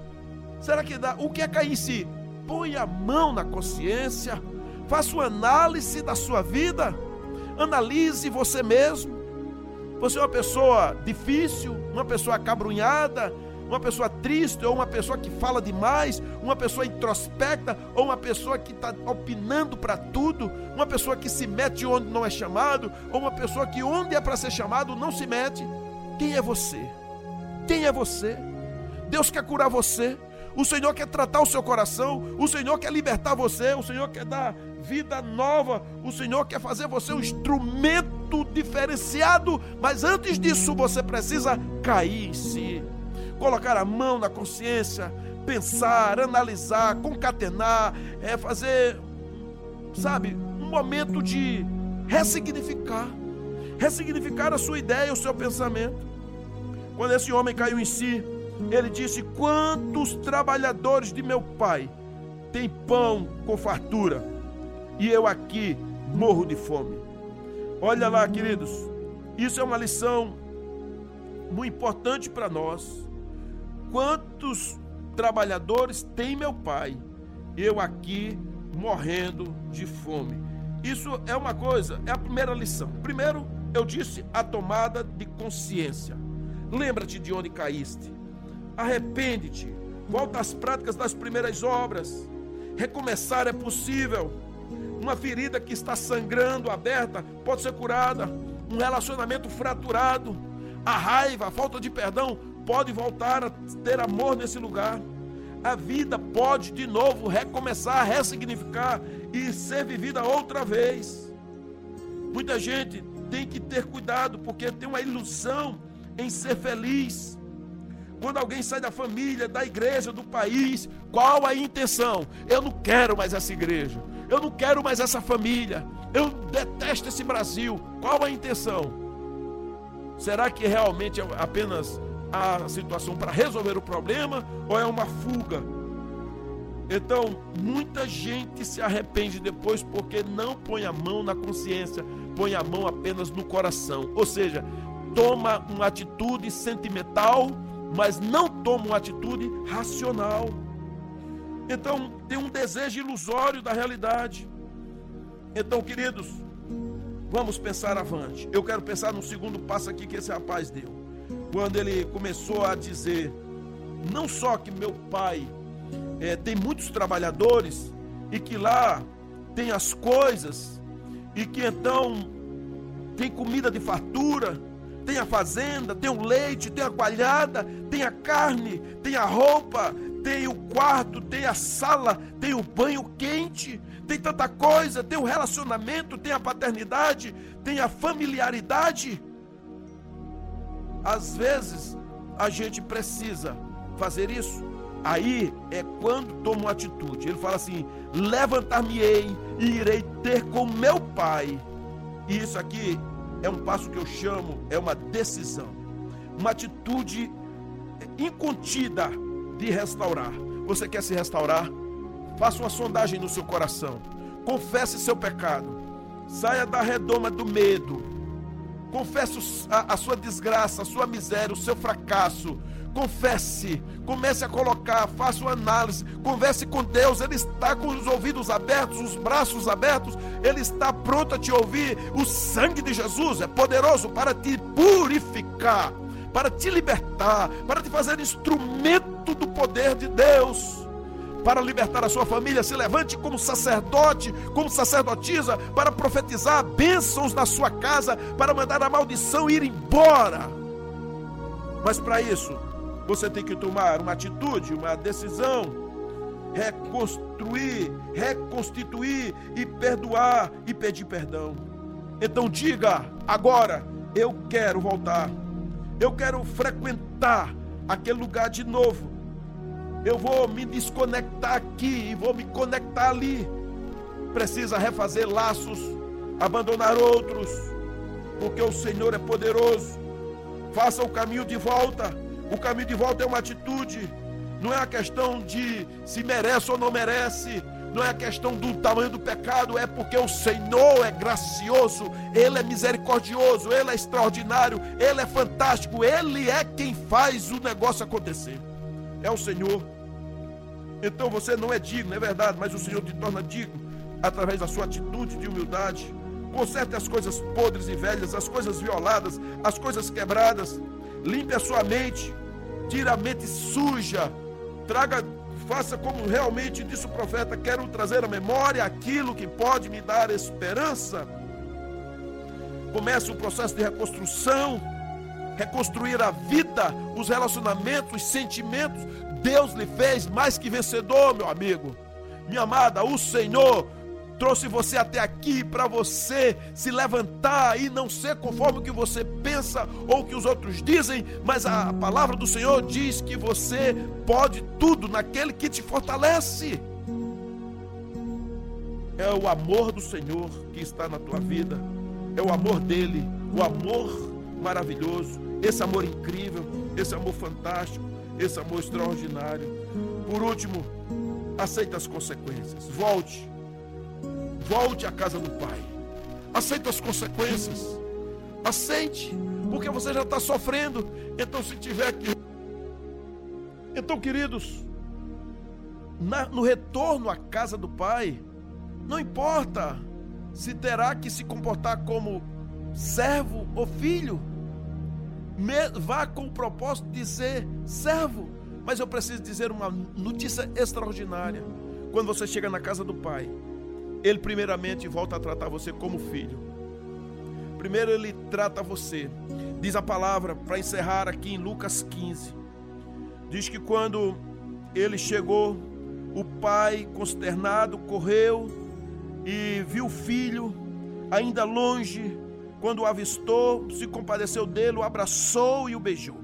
Será 0.61 0.83
que 0.83 0.96
dá? 0.96 1.14
O 1.18 1.28
que 1.28 1.42
é 1.42 1.48
cair 1.48 1.72
em 1.72 1.76
si? 1.76 2.06
Põe 2.46 2.74
a 2.76 2.87
mão 2.87 3.33
na 3.33 3.44
consciência, 3.44 4.42
faça 4.88 5.14
uma 5.14 5.24
análise 5.24 6.02
da 6.02 6.14
sua 6.14 6.42
vida, 6.42 6.94
analise 7.59 8.30
você 8.30 8.62
mesmo. 8.62 9.20
Você 10.00 10.18
é 10.18 10.22
uma 10.22 10.28
pessoa 10.28 10.96
difícil, 11.04 11.76
uma 11.92 12.04
pessoa 12.04 12.37
acabrunhada, 12.37 13.30
uma 13.70 13.78
pessoa 13.78 14.09
triste, 14.09 14.66
ou 14.66 14.74
uma 14.74 14.87
pessoa 14.87 15.16
que 15.16 15.30
fala 15.30 15.62
demais, 15.62 16.20
uma 16.42 16.56
pessoa 16.56 16.85
introspecta, 16.85 17.78
ou 17.94 18.06
uma 18.06 18.16
pessoa 18.16 18.59
que 18.59 18.72
está 18.72 18.92
opinando 19.06 19.76
para 19.76 19.96
tudo, 19.96 20.50
uma 20.74 20.85
pessoa 20.85 21.16
que 21.16 21.28
se 21.28 21.46
mete 21.46 21.87
onde 21.87 22.09
não 22.09 22.26
é 22.26 22.30
chamado, 22.30 22.92
ou 23.12 23.20
uma 23.20 23.30
pessoa 23.30 23.66
que 23.68 23.80
onde 23.80 24.16
é 24.16 24.20
para 24.20 24.37
ser 24.37 24.50
chamado 24.50 24.96
não 24.96 25.12
se 25.12 25.24
mete. 25.24 25.64
Quem 26.18 26.35
é 26.35 26.42
você? 26.42 26.85
Quem 27.68 27.87
é 27.87 27.92
você? 27.92 28.37
Deus 29.09 29.30
quer 29.30 29.44
curar 29.44 29.70
você. 29.70 30.18
O 30.56 30.64
Senhor 30.64 30.92
quer 30.92 31.06
tratar 31.06 31.40
o 31.40 31.46
seu 31.46 31.62
coração, 31.62 32.35
o 32.37 32.48
Senhor 32.48 32.76
quer 32.76 32.92
libertar 32.92 33.37
você, 33.37 33.72
o 33.72 33.85
Senhor 33.85 34.09
quer 34.09 34.24
dar 34.24 34.52
vida 34.83 35.22
nova, 35.22 35.80
o 36.02 36.11
Senhor 36.11 36.44
quer 36.44 36.59
fazer 36.59 36.88
você 36.88 37.12
um 37.12 37.20
instrumento 37.20 38.44
diferenciado, 38.52 39.61
mas 39.80 40.02
antes 40.02 40.40
disso 40.40 40.74
você 40.74 41.04
precisa 41.04 41.56
cair 41.85 42.30
em 42.30 42.35
si 42.35 42.83
colocar 43.40 43.76
a 43.79 43.85
mão 43.85 44.18
na 44.18 44.29
consciência, 44.29 45.11
pensar, 45.46 46.20
analisar, 46.20 46.94
concatenar, 46.96 47.94
é 48.20 48.37
fazer, 48.37 49.00
sabe, 49.94 50.37
um 50.61 50.68
momento 50.68 51.22
de 51.22 51.64
ressignificar, 52.07 53.09
ressignificar 53.79 54.53
a 54.53 54.59
sua 54.59 54.79
ideia, 54.79 55.12
o 55.12 55.16
seu 55.16 55.35
pensamento. 55.35 55.96
Quando 56.96 57.14
esse 57.14 57.33
homem 57.33 57.55
caiu 57.55 57.81
em 57.81 57.85
si, 57.85 58.22
ele 58.70 58.90
disse: 58.90 59.22
Quantos 59.22 60.14
trabalhadores 60.16 61.11
de 61.11 61.22
meu 61.22 61.40
pai 61.40 61.88
têm 62.53 62.68
pão 62.68 63.26
com 63.46 63.57
fartura 63.57 64.22
e 64.98 65.09
eu 65.09 65.26
aqui 65.26 65.79
morro 66.14 66.44
de 66.44 66.57
fome? 66.57 66.98
Olha 67.81 68.11
lá, 68.11 68.29
queridos, 68.29 68.70
isso 69.38 69.59
é 69.59 69.64
uma 69.64 69.79
lição 69.79 70.35
muito 71.50 71.74
importante 71.74 72.29
para 72.29 72.50
nós. 72.50 73.09
Quantos 73.90 74.79
trabalhadores 75.16 76.03
tem 76.14 76.37
meu 76.37 76.55
pai? 76.55 76.96
Eu 77.57 77.81
aqui 77.81 78.38
morrendo 78.76 79.55
de 79.70 79.85
fome. 79.85 80.40
Isso 80.83 81.20
é 81.26 81.35
uma 81.35 81.53
coisa, 81.53 82.00
é 82.07 82.12
a 82.12 82.18
primeira 82.18 82.55
lição. 82.55 82.88
Primeiro, 83.03 83.46
eu 83.74 83.85
disse 83.85 84.24
a 84.33 84.44
tomada 84.44 85.03
de 85.03 85.26
consciência. 85.26 86.16
Lembra-te 86.70 87.18
de 87.18 87.33
onde 87.33 87.50
caíste. 87.50 88.12
Arrepende-te. 88.76 89.74
Volta 90.09 90.38
às 90.38 90.55
práticas 90.55 90.94
das 90.94 91.12
primeiras 91.12 91.62
obras. 91.62 92.29
Recomeçar 92.76 93.48
é 93.48 93.53
possível. 93.53 94.33
uma 95.03 95.16
ferida 95.16 95.59
que 95.59 95.72
está 95.72 95.96
sangrando, 95.96 96.70
aberta, 96.70 97.24
pode 97.44 97.62
ser 97.62 97.72
curada. 97.72 98.29
Um 98.70 98.76
relacionamento 98.76 99.48
fraturado, 99.48 100.37
a 100.85 100.96
raiva, 100.96 101.48
a 101.48 101.50
falta 101.50 101.81
de 101.81 101.90
perdão 101.90 102.38
pode 102.66 102.92
voltar 102.92 103.44
a 103.44 103.50
ter 103.84 104.00
amor 104.00 104.36
nesse 104.36 104.58
lugar. 104.58 105.00
A 105.62 105.74
vida 105.74 106.18
pode 106.18 106.72
de 106.72 106.86
novo 106.86 107.28
recomeçar, 107.28 108.06
ressignificar 108.06 109.00
e 109.32 109.52
ser 109.52 109.84
vivida 109.84 110.22
outra 110.22 110.64
vez. 110.64 111.30
Muita 112.32 112.58
gente 112.58 113.02
tem 113.30 113.46
que 113.46 113.60
ter 113.60 113.84
cuidado 113.84 114.38
porque 114.38 114.70
tem 114.70 114.88
uma 114.88 115.00
ilusão 115.00 115.78
em 116.16 116.30
ser 116.30 116.56
feliz. 116.56 117.38
Quando 118.20 118.36
alguém 118.36 118.62
sai 118.62 118.80
da 118.80 118.90
família, 118.90 119.48
da 119.48 119.64
igreja, 119.64 120.12
do 120.12 120.22
país, 120.22 120.88
qual 121.10 121.46
a 121.46 121.54
intenção? 121.54 122.26
Eu 122.48 122.60
não 122.60 122.70
quero 122.70 123.16
mais 123.16 123.32
essa 123.32 123.52
igreja. 123.52 124.02
Eu 124.28 124.40
não 124.40 124.50
quero 124.50 124.82
mais 124.82 125.00
essa 125.00 125.20
família. 125.20 125.86
Eu 126.12 126.28
detesto 126.28 127.08
esse 127.08 127.24
Brasil. 127.24 127.80
Qual 128.00 128.22
a 128.22 128.30
intenção? 128.30 128.92
Será 130.18 130.50
que 130.50 130.66
realmente 130.66 131.20
é 131.20 131.26
apenas 131.38 132.00
a 132.32 132.68
situação 132.68 133.16
para 133.16 133.30
resolver 133.30 133.76
o 133.76 133.82
problema 133.82 134.44
ou 134.68 134.78
é 134.78 134.84
uma 134.84 135.06
fuga? 135.06 135.62
Então, 136.88 137.36
muita 137.60 138.08
gente 138.08 138.64
se 138.64 138.82
arrepende 138.82 139.38
depois 139.38 139.82
porque 139.82 140.22
não 140.22 140.56
põe 140.56 140.84
a 140.84 140.92
mão 140.92 141.22
na 141.22 141.34
consciência, 141.34 142.04
põe 142.34 142.54
a 142.54 142.64
mão 142.64 142.86
apenas 142.86 143.30
no 143.30 143.44
coração. 143.44 144.12
Ou 144.16 144.26
seja, 144.26 144.64
toma 145.14 145.64
uma 145.70 145.86
atitude 145.86 146.50
sentimental 146.50 147.48
mas 147.94 148.20
não 148.20 148.48
toma 148.48 148.86
uma 148.86 148.96
atitude 148.96 149.50
racional. 149.68 150.48
Então, 151.68 152.20
tem 152.28 152.38
um 152.38 152.48
desejo 152.48 153.00
ilusório 153.00 153.62
da 153.62 153.72
realidade. 153.72 154.48
Então, 155.54 155.82
queridos, 155.82 156.28
vamos 157.28 157.58
pensar 157.58 157.98
avante. 157.98 158.48
Eu 158.52 158.62
quero 158.62 158.82
pensar 158.82 159.12
no 159.12 159.22
segundo 159.22 159.58
passo 159.58 159.90
aqui 159.90 160.06
que 160.06 160.16
esse 160.16 160.30
rapaz 160.30 160.70
deu. 160.70 160.99
Quando 161.52 161.76
ele 161.76 162.04
começou 162.06 162.64
a 162.64 162.74
dizer, 162.74 163.32
não 164.12 164.28
só 164.28 164.56
que 164.56 164.70
meu 164.70 164.92
pai 165.10 165.46
é, 166.20 166.36
tem 166.36 166.54
muitos 166.54 166.90
trabalhadores 166.90 167.92
e 168.30 168.38
que 168.38 168.56
lá 168.56 169.02
tem 169.54 169.70
as 169.70 169.92
coisas 169.92 170.80
e 171.34 171.44
que 171.44 171.64
então 171.64 172.30
tem 173.16 173.30
comida 173.30 173.70
de 173.70 173.80
fartura, 173.80 174.60
tem 175.04 175.18
a 175.18 175.26
fazenda, 175.26 175.94
tem 175.94 176.08
o 176.08 176.22
leite, 176.22 176.70
tem 176.70 176.84
a 176.84 176.90
coalhada, 176.90 177.64
tem 177.90 178.02
a 178.02 178.10
carne, 178.10 178.78
tem 179.02 179.16
a 179.16 179.24
roupa, 179.24 179.94
tem 180.22 180.46
o 180.46 180.54
quarto, 180.54 181.20
tem 181.20 181.46
a 181.46 181.54
sala, 181.54 182.20
tem 182.38 182.54
o 182.54 182.62
banho 182.62 183.04
quente, 183.18 183.80
tem 184.06 184.18
tanta 184.18 184.48
coisa, 184.48 185.02
tem 185.02 185.18
o 185.18 185.24
relacionamento, 185.24 186.18
tem 186.18 186.32
a 186.32 186.40
paternidade, 186.40 187.34
tem 187.64 187.80
a 187.80 187.88
familiaridade. 187.88 189.22
Às 191.04 191.36
vezes 191.36 191.96
a 192.38 192.48
gente 192.48 192.80
precisa 192.80 193.56
fazer 193.96 194.30
isso. 194.30 194.64
Aí 195.02 195.52
é 195.70 195.82
quando 196.00 196.42
toma 196.42 196.62
uma 196.62 196.70
atitude. 196.70 197.28
Ele 197.28 197.38
fala 197.38 197.56
assim: 197.56 197.86
levantar-me-ei 198.14 199.36
e 199.58 199.66
irei 199.66 200.02
ter 200.22 200.44
com 200.44 200.66
meu 200.66 201.00
pai. 201.00 201.58
E 202.28 202.38
isso 202.38 202.58
aqui 202.58 202.98
é 203.42 203.48
um 203.48 203.58
passo 203.64 203.90
que 203.90 203.98
eu 203.98 204.06
chamo, 204.06 204.58
é 204.68 204.78
uma 204.78 204.94
decisão, 204.94 205.68
uma 206.38 206.50
atitude 206.50 207.30
incontida 208.18 209.10
de 209.58 209.70
restaurar. 209.70 210.32
Você 210.66 210.88
quer 210.88 211.02
se 211.02 211.14
restaurar? 211.14 211.68
Faça 212.38 212.60
uma 212.60 212.70
sondagem 212.70 213.18
no 213.18 213.28
seu 213.28 213.44
coração. 213.44 214.00
Confesse 214.44 214.98
seu 214.98 215.16
pecado. 215.16 215.80
Saia 216.26 216.64
da 216.64 216.80
redoma 216.80 217.30
do 217.30 217.44
medo. 217.44 218.02
Confesse 218.90 219.66
a, 219.70 219.94
a 219.94 219.96
sua 219.96 220.16
desgraça, 220.16 220.83
a 220.83 220.85
sua 220.85 221.07
miséria, 221.07 221.53
o 221.53 221.57
seu 221.57 221.76
fracasso 221.76 222.59
confesse, 222.92 223.83
comece 224.05 224.44
a 224.44 224.48
colocar, 224.48 225.07
faça 225.16 225.40
uma 225.42 225.53
análise, 225.53 226.05
converse 226.22 226.66
com 226.66 226.83
Deus, 226.83 227.20
Ele 227.20 227.35
está 227.35 227.74
com 227.74 227.88
os 227.88 228.07
ouvidos 228.07 228.50
abertos, 228.50 229.00
os 229.00 229.16
braços 229.16 229.68
abertos, 229.68 230.16
Ele 230.42 230.61
está 230.61 230.92
pronto 230.92 231.35
a 231.35 231.38
te 231.38 231.53
ouvir. 231.53 231.96
O 232.14 232.24
sangue 232.24 232.83
de 232.83 232.92
Jesus 232.92 233.40
é 233.40 233.46
poderoso 233.46 234.09
para 234.09 234.35
te 234.35 234.59
purificar, 234.59 235.92
para 236.33 236.50
te 236.50 236.70
libertar, 236.70 237.48
para 237.66 237.81
te 237.81 237.90
fazer 237.90 238.18
instrumento 238.20 239.35
do 239.35 239.48
poder 239.48 239.94
de 239.94 240.09
Deus. 240.09 240.79
Para 241.44 241.61
libertar 241.61 242.05
a 242.05 242.09
sua 242.09 242.26
família, 242.26 242.62
se 242.62 242.74
levante 242.76 243.16
como 243.16 243.38
sacerdote, 243.38 244.33
como 244.55 244.68
sacerdotisa, 244.68 245.57
para 245.74 245.90
profetizar 245.90 246.62
bênçãos 246.62 247.33
na 247.33 247.46
sua 247.46 247.70
casa, 247.70 248.16
para 248.16 248.53
mandar 248.53 248.83
a 248.83 248.90
maldição 248.90 249.48
ir 249.48 249.62
embora. 249.62 250.48
Mas 251.85 251.98
para 251.98 252.20
isso, 252.20 252.57
você 253.07 253.31
tem 253.31 253.42
que 253.42 253.57
tomar 253.57 254.00
uma 254.00 254.12
atitude, 254.12 254.74
uma 254.74 254.94
decisão, 254.94 255.90
reconstruir, 256.53 257.90
reconstituir 258.14 259.35
e 259.57 259.64
perdoar 259.64 260.50
e 260.66 260.74
pedir 260.74 261.07
perdão. 261.07 261.57
Então 262.20 262.48
diga 262.48 263.05
agora: 263.26 263.85
eu 264.14 264.37
quero 264.48 264.81
voltar, 264.81 265.31
eu 265.98 266.12
quero 266.12 266.44
frequentar 266.44 267.55
aquele 267.88 268.20
lugar 268.20 268.50
de 268.50 268.62
novo. 268.62 269.09
Eu 270.04 270.16
vou 270.18 270.48
me 270.48 270.64
desconectar 270.64 271.56
aqui 271.56 272.10
e 272.10 272.14
vou 272.14 272.32
me 272.32 272.44
conectar 272.44 273.10
ali. 273.10 273.46
Precisa 274.32 274.78
refazer 274.78 275.28
laços, 275.28 275.78
abandonar 276.38 276.96
outros, 276.96 277.50
porque 278.38 278.62
o 278.62 278.72
Senhor 278.72 279.12
é 279.12 279.18
poderoso. 279.18 279.98
Faça 280.72 281.02
o 281.02 281.08
caminho 281.08 281.44
de 281.44 281.56
volta. 281.56 282.14
O 282.50 282.58
caminho 282.58 282.88
de 282.88 282.94
volta 282.94 283.22
é 283.22 283.26
uma 283.26 283.38
atitude, 283.38 284.10
não 284.60 284.74
é 284.74 284.78
a 284.78 284.86
questão 284.86 285.40
de 285.40 285.86
se 286.04 286.24
merece 286.24 286.68
ou 286.68 286.76
não 286.76 286.90
merece, 286.90 287.62
não 287.94 288.02
é 288.02 288.10
a 288.10 288.14
questão 288.14 288.54
do 288.54 288.74
tamanho 288.74 289.08
do 289.08 289.20
pecado, 289.20 289.78
é 289.78 289.86
porque 289.86 290.16
o 290.16 290.26
Senhor 290.26 291.06
é 291.06 291.12
gracioso, 291.12 292.10
Ele 292.34 292.58
é 292.58 292.62
misericordioso, 292.62 293.72
Ele 293.72 293.90
é 293.90 293.94
extraordinário, 293.94 294.80
Ele 294.98 295.20
é 295.20 295.26
fantástico, 295.26 296.04
Ele 296.04 296.50
é 296.50 296.64
quem 296.64 296.92
faz 296.92 297.52
o 297.52 297.60
negócio 297.60 298.04
acontecer. 298.04 298.58
É 299.22 299.30
o 299.30 299.37
Senhor. 299.37 299.83
Então 301.02 301.30
você 301.30 301.56
não 301.56 301.72
é 301.72 301.78
digno, 301.78 302.14
é 302.14 302.18
verdade, 302.18 302.59
mas 302.59 302.74
o 302.74 302.78
Senhor 302.78 303.02
te 303.02 303.14
torna 303.14 303.42
digno 303.42 303.80
através 304.22 304.61
da 304.61 304.66
sua 304.66 304.85
atitude 304.85 305.37
de 305.37 305.48
humildade. 305.48 306.14
Conserte 306.52 306.96
as 306.96 307.06
coisas 307.09 307.40
podres 307.54 307.88
e 307.88 307.94
velhas, 307.94 308.35
as 308.35 308.48
coisas 308.48 308.80
violadas, 308.80 309.40
as 309.62 309.78
coisas 309.78 310.11
quebradas. 310.11 310.80
Limpe 311.24 311.54
a 311.54 311.59
sua 311.59 311.83
mente, 311.85 312.35
tire 312.88 313.09
a 313.09 313.16
mente 313.16 313.46
suja, 313.46 314.30
traga, 314.87 315.24
faça 315.68 315.96
como 315.96 316.26
realmente 316.26 316.83
disse 316.83 317.06
o 317.06 317.11
profeta: 317.11 317.56
quero 317.56 317.87
trazer 317.88 318.24
à 318.24 318.28
memória 318.28 318.85
aquilo 318.85 319.35
que 319.35 319.46
pode 319.46 319.88
me 319.88 320.00
dar 320.00 320.30
esperança. 320.30 321.26
Comece 322.92 323.30
o 323.30 323.37
processo 323.37 323.74
de 323.76 323.83
reconstrução, 323.83 324.80
reconstruir 325.60 326.22
a 326.22 326.30
vida, 326.30 326.94
os 327.14 327.28
relacionamentos, 327.28 328.22
os 328.22 328.28
sentimentos. 328.28 329.04
Deus 329.42 329.72
lhe 329.74 329.86
fez 329.86 330.26
mais 330.26 330.56
que 330.56 330.70
vencedor, 330.70 331.34
meu 331.34 331.48
amigo. 331.48 331.94
Minha 332.48 332.62
amada, 332.62 333.04
o 333.04 333.18
Senhor 333.18 333.86
trouxe 334.38 334.68
você 334.68 334.96
até 334.96 335.18
aqui 335.18 335.62
para 335.62 335.86
você 335.86 336.56
se 336.74 336.90
levantar 336.90 337.78
e 337.78 337.90
não 337.90 338.08
ser 338.08 338.36
conforme 338.36 338.78
o 338.78 338.82
que 338.82 338.90
você 338.90 339.22
pensa 339.22 339.86
ou 340.08 340.20
o 340.20 340.24
que 340.24 340.34
os 340.34 340.46
outros 340.46 340.82
dizem, 340.82 341.26
mas 341.44 341.66
a 341.66 341.92
palavra 341.92 342.34
do 342.34 342.46
Senhor 342.46 342.80
diz 342.80 343.20
que 343.20 343.36
você 343.36 343.94
pode 344.26 344.62
tudo 344.78 345.08
naquele 345.08 345.52
que 345.52 345.68
te 345.68 345.82
fortalece. 345.82 346.80
É 349.18 349.30
o 349.30 349.46
amor 349.46 349.92
do 349.92 350.00
Senhor 350.00 350.48
que 350.72 350.80
está 350.80 351.06
na 351.06 351.18
tua 351.18 351.38
vida, 351.38 351.78
é 352.34 352.40
o 352.40 352.50
amor 352.50 352.80
dele, 352.80 353.22
o 353.54 353.62
amor 353.62 354.30
maravilhoso, 354.62 355.49
esse 355.62 355.82
amor 355.82 356.04
incrível, 356.04 356.64
esse 356.96 357.14
amor 357.14 357.34
fantástico, 357.34 358.04
esse 358.38 358.58
amor 358.58 358.80
extraordinário. 358.80 359.66
Por 360.30 360.42
último, 360.42 360.84
aceita 361.58 361.96
as 361.96 362.06
consequências. 362.06 362.86
Volte 362.88 363.50
Volte 364.70 365.04
à 365.04 365.10
casa 365.10 365.36
do 365.36 365.50
Pai. 365.50 365.82
Aceite 366.54 366.88
as 366.88 367.00
consequências. 367.00 367.98
Aceite, 368.64 369.34
porque 369.68 369.90
você 369.90 370.12
já 370.12 370.22
está 370.22 370.38
sofrendo. 370.38 371.10
Então, 371.36 371.60
se 371.60 371.74
tiver 371.74 372.12
que. 372.12 372.36
Então, 373.96 374.20
queridos, 374.20 374.84
na, 376.20 376.46
no 376.46 376.62
retorno 376.62 377.28
à 377.28 377.34
casa 377.34 377.76
do 377.76 377.88
Pai, 377.88 378.40
não 379.08 379.18
importa 379.18 379.98
se 380.54 380.72
terá 380.72 381.16
que 381.16 381.28
se 381.28 381.42
comportar 381.42 382.04
como 382.04 382.40
servo 382.94 383.66
ou 383.74 383.88
filho, 383.88 384.40
vá 385.98 386.26
com 386.26 386.46
o 386.46 386.50
propósito 386.50 387.08
de 387.08 387.24
ser 387.26 387.66
servo. 387.84 388.50
Mas 388.84 388.98
eu 388.98 389.06
preciso 389.06 389.42
dizer 389.42 389.70
uma 389.70 389.90
notícia 389.90 390.70
extraordinária. 390.74 391.62
Quando 392.12 392.26
você 392.26 392.46
chega 392.46 392.68
na 392.68 392.80
casa 392.80 393.04
do 393.04 393.14
Pai, 393.14 393.48
ele 394.22 394.38
primeiramente 394.38 395.06
volta 395.06 395.36
a 395.36 395.40
tratar 395.40 395.68
você 395.68 395.92
como 395.92 396.18
filho. 396.18 396.58
Primeiro 397.78 398.10
ele 398.10 398.34
trata 398.50 398.82
você. 398.82 399.30
Diz 399.80 399.96
a 399.96 400.02
palavra 400.02 400.54
para 400.54 400.78
encerrar 400.78 401.28
aqui 401.28 401.54
em 401.54 401.58
Lucas 401.58 402.02
15. 402.02 402.54
Diz 403.48 403.68
que 403.68 403.78
quando 403.78 404.36
ele 404.94 405.16
chegou, 405.16 405.76
o 406.34 406.44
pai, 406.44 407.08
consternado, 407.14 407.98
correu 407.98 408.68
e 409.44 409.82
viu 409.86 410.06
o 410.06 410.10
filho 410.10 410.74
ainda 411.30 411.64
longe. 411.64 412.36
Quando 412.80 413.00
o 413.00 413.06
avistou, 413.06 413.90
se 413.90 414.06
compadeceu 414.06 414.66
dele, 414.66 414.98
o 414.98 415.02
abraçou 415.02 415.88
e 415.90 415.94
o 415.94 416.00
beijou. 416.00 416.40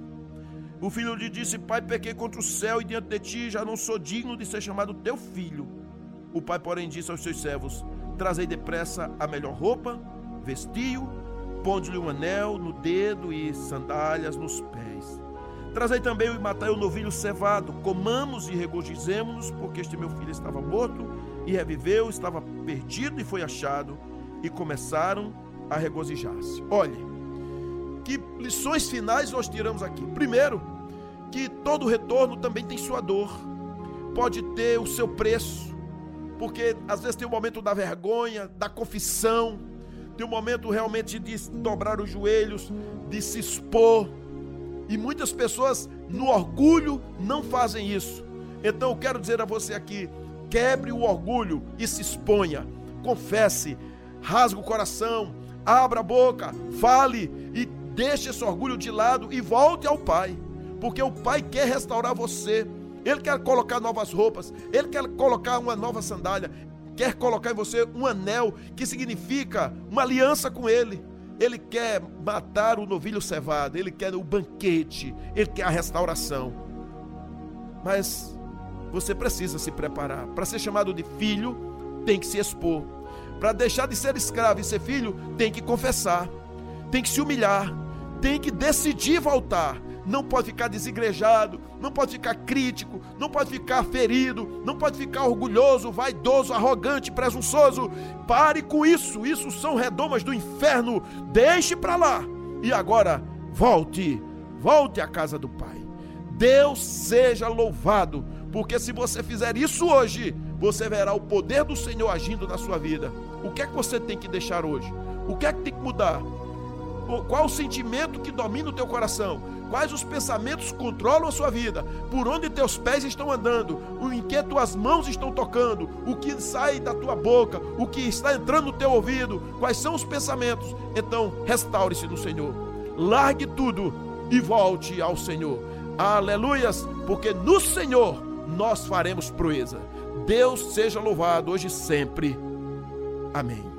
O 0.81 0.90
filho 0.90 1.14
lhe 1.14 1.31
disse: 1.31 1.59
Pai, 1.59 1.81
pequei 1.81 2.12
contra 2.12 2.38
o 2.38 2.42
céu 2.42 2.81
e 2.81 2.85
diante 2.85 3.09
de 3.09 3.18
ti 3.18 3.51
já 3.51 3.64
não 3.64 3.77
sou 3.77 3.99
digno 3.99 4.37
de 4.37 4.44
ser 4.44 4.61
chamado 4.61 4.92
teu 4.92 5.16
filho. 5.16 5.66
O 6.35 6.42
pai, 6.42 6.59
porém, 6.59 6.88
disse 6.88 7.11
aos 7.11 7.22
seus 7.22 7.40
servos: 7.40 7.85
Trazei 8.18 8.46
depressa 8.46 9.11
a 9.18 9.27
melhor 9.27 9.55
roupa, 9.55 9.99
vestiu, 10.42 11.09
ponde-lhe 11.64 11.96
um 11.96 12.11
anel 12.11 12.59
no 12.59 12.75
dedo 12.75 13.33
e 13.33 13.55
sandálias 13.55 14.37
nos 14.37 14.61
pés. 14.61 15.20
Trazei 15.72 16.01
também 16.01 16.35
e 16.35 16.38
matai 16.38 16.70
o 16.70 16.77
novilho 16.77 17.12
cevado, 17.12 17.72
comamos 17.83 18.49
e 18.49 18.55
regozijemos-nos, 18.55 19.51
porque 19.53 19.81
este 19.81 19.96
meu 19.96 20.09
filho 20.11 20.31
estava 20.31 20.61
morto 20.61 21.07
e 21.46 21.53
reviveu, 21.53 22.09
estava 22.09 22.40
perdido 22.64 23.20
e 23.20 23.25
foi 23.25 23.42
achado, 23.42 23.99
e 24.42 24.49
começaram 24.49 25.35
a 25.70 25.76
regozijar-se. 25.76 26.62
Olhe, 26.70 26.96
que 28.05 28.20
lições 28.38 28.88
finais 28.88 29.31
nós 29.31 29.48
tiramos 29.48 29.83
aqui? 29.83 30.05
Primeiro, 30.09 30.61
que 31.31 31.48
todo 31.48 31.87
retorno 31.87 32.37
também 32.37 32.64
tem 32.64 32.79
sua 32.79 33.00
dor, 33.00 33.31
pode 34.14 34.42
ter 34.55 34.79
o 34.79 34.87
seu 34.87 35.09
preço, 35.09 35.74
porque 36.38 36.76
às 36.87 37.00
vezes 37.00 37.16
tem 37.16 37.26
o 37.26 37.31
momento 37.31 37.61
da 37.61 37.74
vergonha, 37.74 38.48
da 38.57 38.68
confissão, 38.68 39.59
tem 40.16 40.24
o 40.24 40.29
momento 40.29 40.70
realmente 40.70 41.18
de 41.18 41.50
dobrar 41.50 42.00
os 42.00 42.11
joelhos, 42.11 42.72
de 43.11 43.20
se 43.20 43.38
expor. 43.38 44.09
E 44.88 44.96
muitas 44.96 45.33
pessoas, 45.33 45.88
no 46.09 46.29
orgulho, 46.29 47.02
não 47.18 47.42
fazem 47.42 47.90
isso. 47.90 48.24
Então 48.62 48.90
eu 48.90 48.96
quero 48.96 49.20
dizer 49.20 49.40
a 49.40 49.44
você 49.44 49.74
aqui: 49.74 50.09
quebre 50.48 50.92
o 50.92 51.02
orgulho 51.02 51.62
e 51.79 51.87
se 51.87 52.00
exponha, 52.00 52.66
confesse, 53.02 53.76
rasgue 54.22 54.61
o 54.61 54.62
coração, 54.62 55.35
abra 55.66 56.00
a 56.00 56.02
boca, 56.02 56.55
fale 56.81 57.31
e 57.52 57.66
deixe 57.66 58.31
esse 58.31 58.44
orgulho 58.44 58.76
de 58.76 58.90
lado 58.90 59.33
e 59.33 59.40
volte 59.40 59.87
ao 59.87 59.98
Pai, 59.98 60.38
porque 60.81 61.02
o 61.02 61.11
Pai 61.11 61.42
quer 61.42 61.66
restaurar 61.66 62.14
você. 62.14 62.66
Ele 63.05 63.20
quer 63.20 63.38
colocar 63.40 63.81
novas 63.81 64.12
roupas, 64.12 64.52
ele 64.72 64.88
quer 64.88 65.07
colocar 65.09 65.59
uma 65.59 65.76
nova 65.76 66.02
sandália, 66.02 66.50
quer 66.96 67.14
colocar 67.14 67.50
em 67.50 67.55
você 67.55 67.87
um 67.94 68.07
anel 68.07 68.55
que 68.74 68.87
significa 68.87 69.72
uma 69.90 70.02
aliança 70.02 70.50
com 70.50 70.68
ele. 70.68 71.05
Ele 71.38 71.59
quer 71.59 72.02
matar 72.24 72.79
o 72.79 72.87
novilho 72.87 73.20
cevado, 73.20 73.76
ele 73.76 73.90
quer 73.90 74.14
o 74.14 74.24
banquete, 74.24 75.14
ele 75.35 75.46
quer 75.46 75.64
a 75.64 75.68
restauração. 75.68 76.52
Mas 77.85 78.37
você 78.90 79.14
precisa 79.14 79.59
se 79.59 79.70
preparar. 79.70 80.26
Para 80.29 80.46
ser 80.46 80.59
chamado 80.59 80.94
de 80.94 81.05
filho, 81.18 81.57
tem 82.05 82.18
que 82.18 82.26
se 82.26 82.38
expor. 82.38 82.96
Para 83.38 83.53
deixar 83.53 83.87
de 83.87 83.96
ser 83.96 84.16
escravo 84.16 84.61
e 84.61 84.64
ser 84.64 84.81
filho, 84.81 85.14
tem 85.37 85.53
que 85.53 85.61
confessar, 85.61 86.29
tem 86.90 87.03
que 87.03 87.09
se 87.09 87.20
humilhar, 87.20 87.72
tem 88.20 88.40
que 88.40 88.51
decidir 88.51 89.20
voltar 89.20 89.81
não 90.07 90.22
pode 90.22 90.46
ficar 90.46 90.68
desigrejado, 90.68 91.61
não 91.81 91.90
pode 91.90 92.12
ficar 92.12 92.35
crítico, 92.35 93.01
não 93.18 93.29
pode 93.29 93.51
ficar 93.51 93.85
ferido, 93.85 94.62
não 94.64 94.79
pode 94.79 94.96
ficar 94.96 95.25
orgulhoso, 95.25 95.90
vaidoso, 95.90 96.53
arrogante, 96.53 97.11
presunçoso. 97.11 97.90
Pare 98.27 98.62
com 98.62 98.87
isso, 98.87 99.27
isso 99.27 99.51
são 99.51 99.75
redomas 99.75 100.22
do 100.22 100.33
inferno. 100.33 101.03
Deixe 101.33 101.75
para 101.75 101.96
lá. 101.96 102.25
E 102.62 102.72
agora, 102.72 103.22
volte, 103.53 104.22
volte 104.61 105.01
à 105.01 105.09
casa 105.09 105.38
do 105.38 105.49
Pai. 105.49 105.85
Deus 106.31 106.85
seja 106.85 107.49
louvado, 107.49 108.25
porque 108.53 108.79
se 108.79 108.92
você 108.92 109.22
fizer 109.22 109.57
isso 109.57 109.87
hoje, 109.87 110.35
você 110.59 110.88
verá 110.88 111.12
o 111.12 111.21
poder 111.21 111.64
do 111.64 111.77
Senhor 111.77 112.09
agindo 112.09 112.47
na 112.47 112.57
sua 112.57 112.79
vida. 112.79 113.12
O 113.45 113.51
que 113.51 113.62
é 113.62 113.66
que 113.66 113.75
você 113.75 114.01
tem 114.01 114.16
que 114.16 114.29
deixar 114.29 114.64
hoje? 114.64 114.92
O 115.29 115.37
que 115.37 115.47
é 115.47 115.53
que 115.53 115.61
tem 115.61 115.73
que 115.73 115.81
mudar? 115.81 116.21
Qual 117.29 117.45
o 117.45 117.49
sentimento 117.49 118.21
que 118.21 118.33
domina 118.33 118.71
o 118.71 118.73
teu 118.73 118.87
coração? 118.87 119.40
Quais 119.71 119.92
os 119.92 120.03
pensamentos 120.03 120.73
controlam 120.73 121.29
a 121.29 121.33
sua 121.33 121.51
vida? 121.51 121.85
Por 122.11 122.27
onde 122.27 122.51
teus 122.51 122.77
pés 122.77 123.05
estão 123.05 123.31
andando? 123.31 123.81
Em 124.12 124.23
que 124.23 124.40
tuas 124.42 124.75
mãos 124.75 125.09
estão 125.09 125.33
tocando? 125.33 125.88
O 126.07 126.16
que 126.16 126.40
sai 126.40 126.81
da 126.81 126.95
tua 126.95 127.14
boca? 127.14 127.61
O 127.79 127.87
que 127.87 128.01
está 128.01 128.35
entrando 128.35 128.66
no 128.66 128.73
teu 128.73 128.90
ouvido? 128.90 129.40
Quais 129.59 129.77
são 129.77 129.95
os 129.95 130.05
pensamentos? 130.05 130.75
Então, 130.97 131.33
restaure-se 131.45 132.07
no 132.07 132.16
Senhor. 132.16 132.53
Largue 132.97 133.47
tudo 133.47 133.92
e 134.31 134.40
volte 134.40 135.01
ao 135.01 135.16
Senhor. 135.16 135.59
Aleluias, 135.99 136.87
porque 137.07 137.33
no 137.33 137.61
Senhor 137.61 138.21
nós 138.47 138.87
faremos 138.87 139.31
proeza. 139.31 139.79
Deus 140.24 140.74
seja 140.74 141.00
louvado 141.00 141.52
hoje 141.52 141.66
e 141.66 141.70
sempre. 141.70 142.37
Amém. 143.35 143.76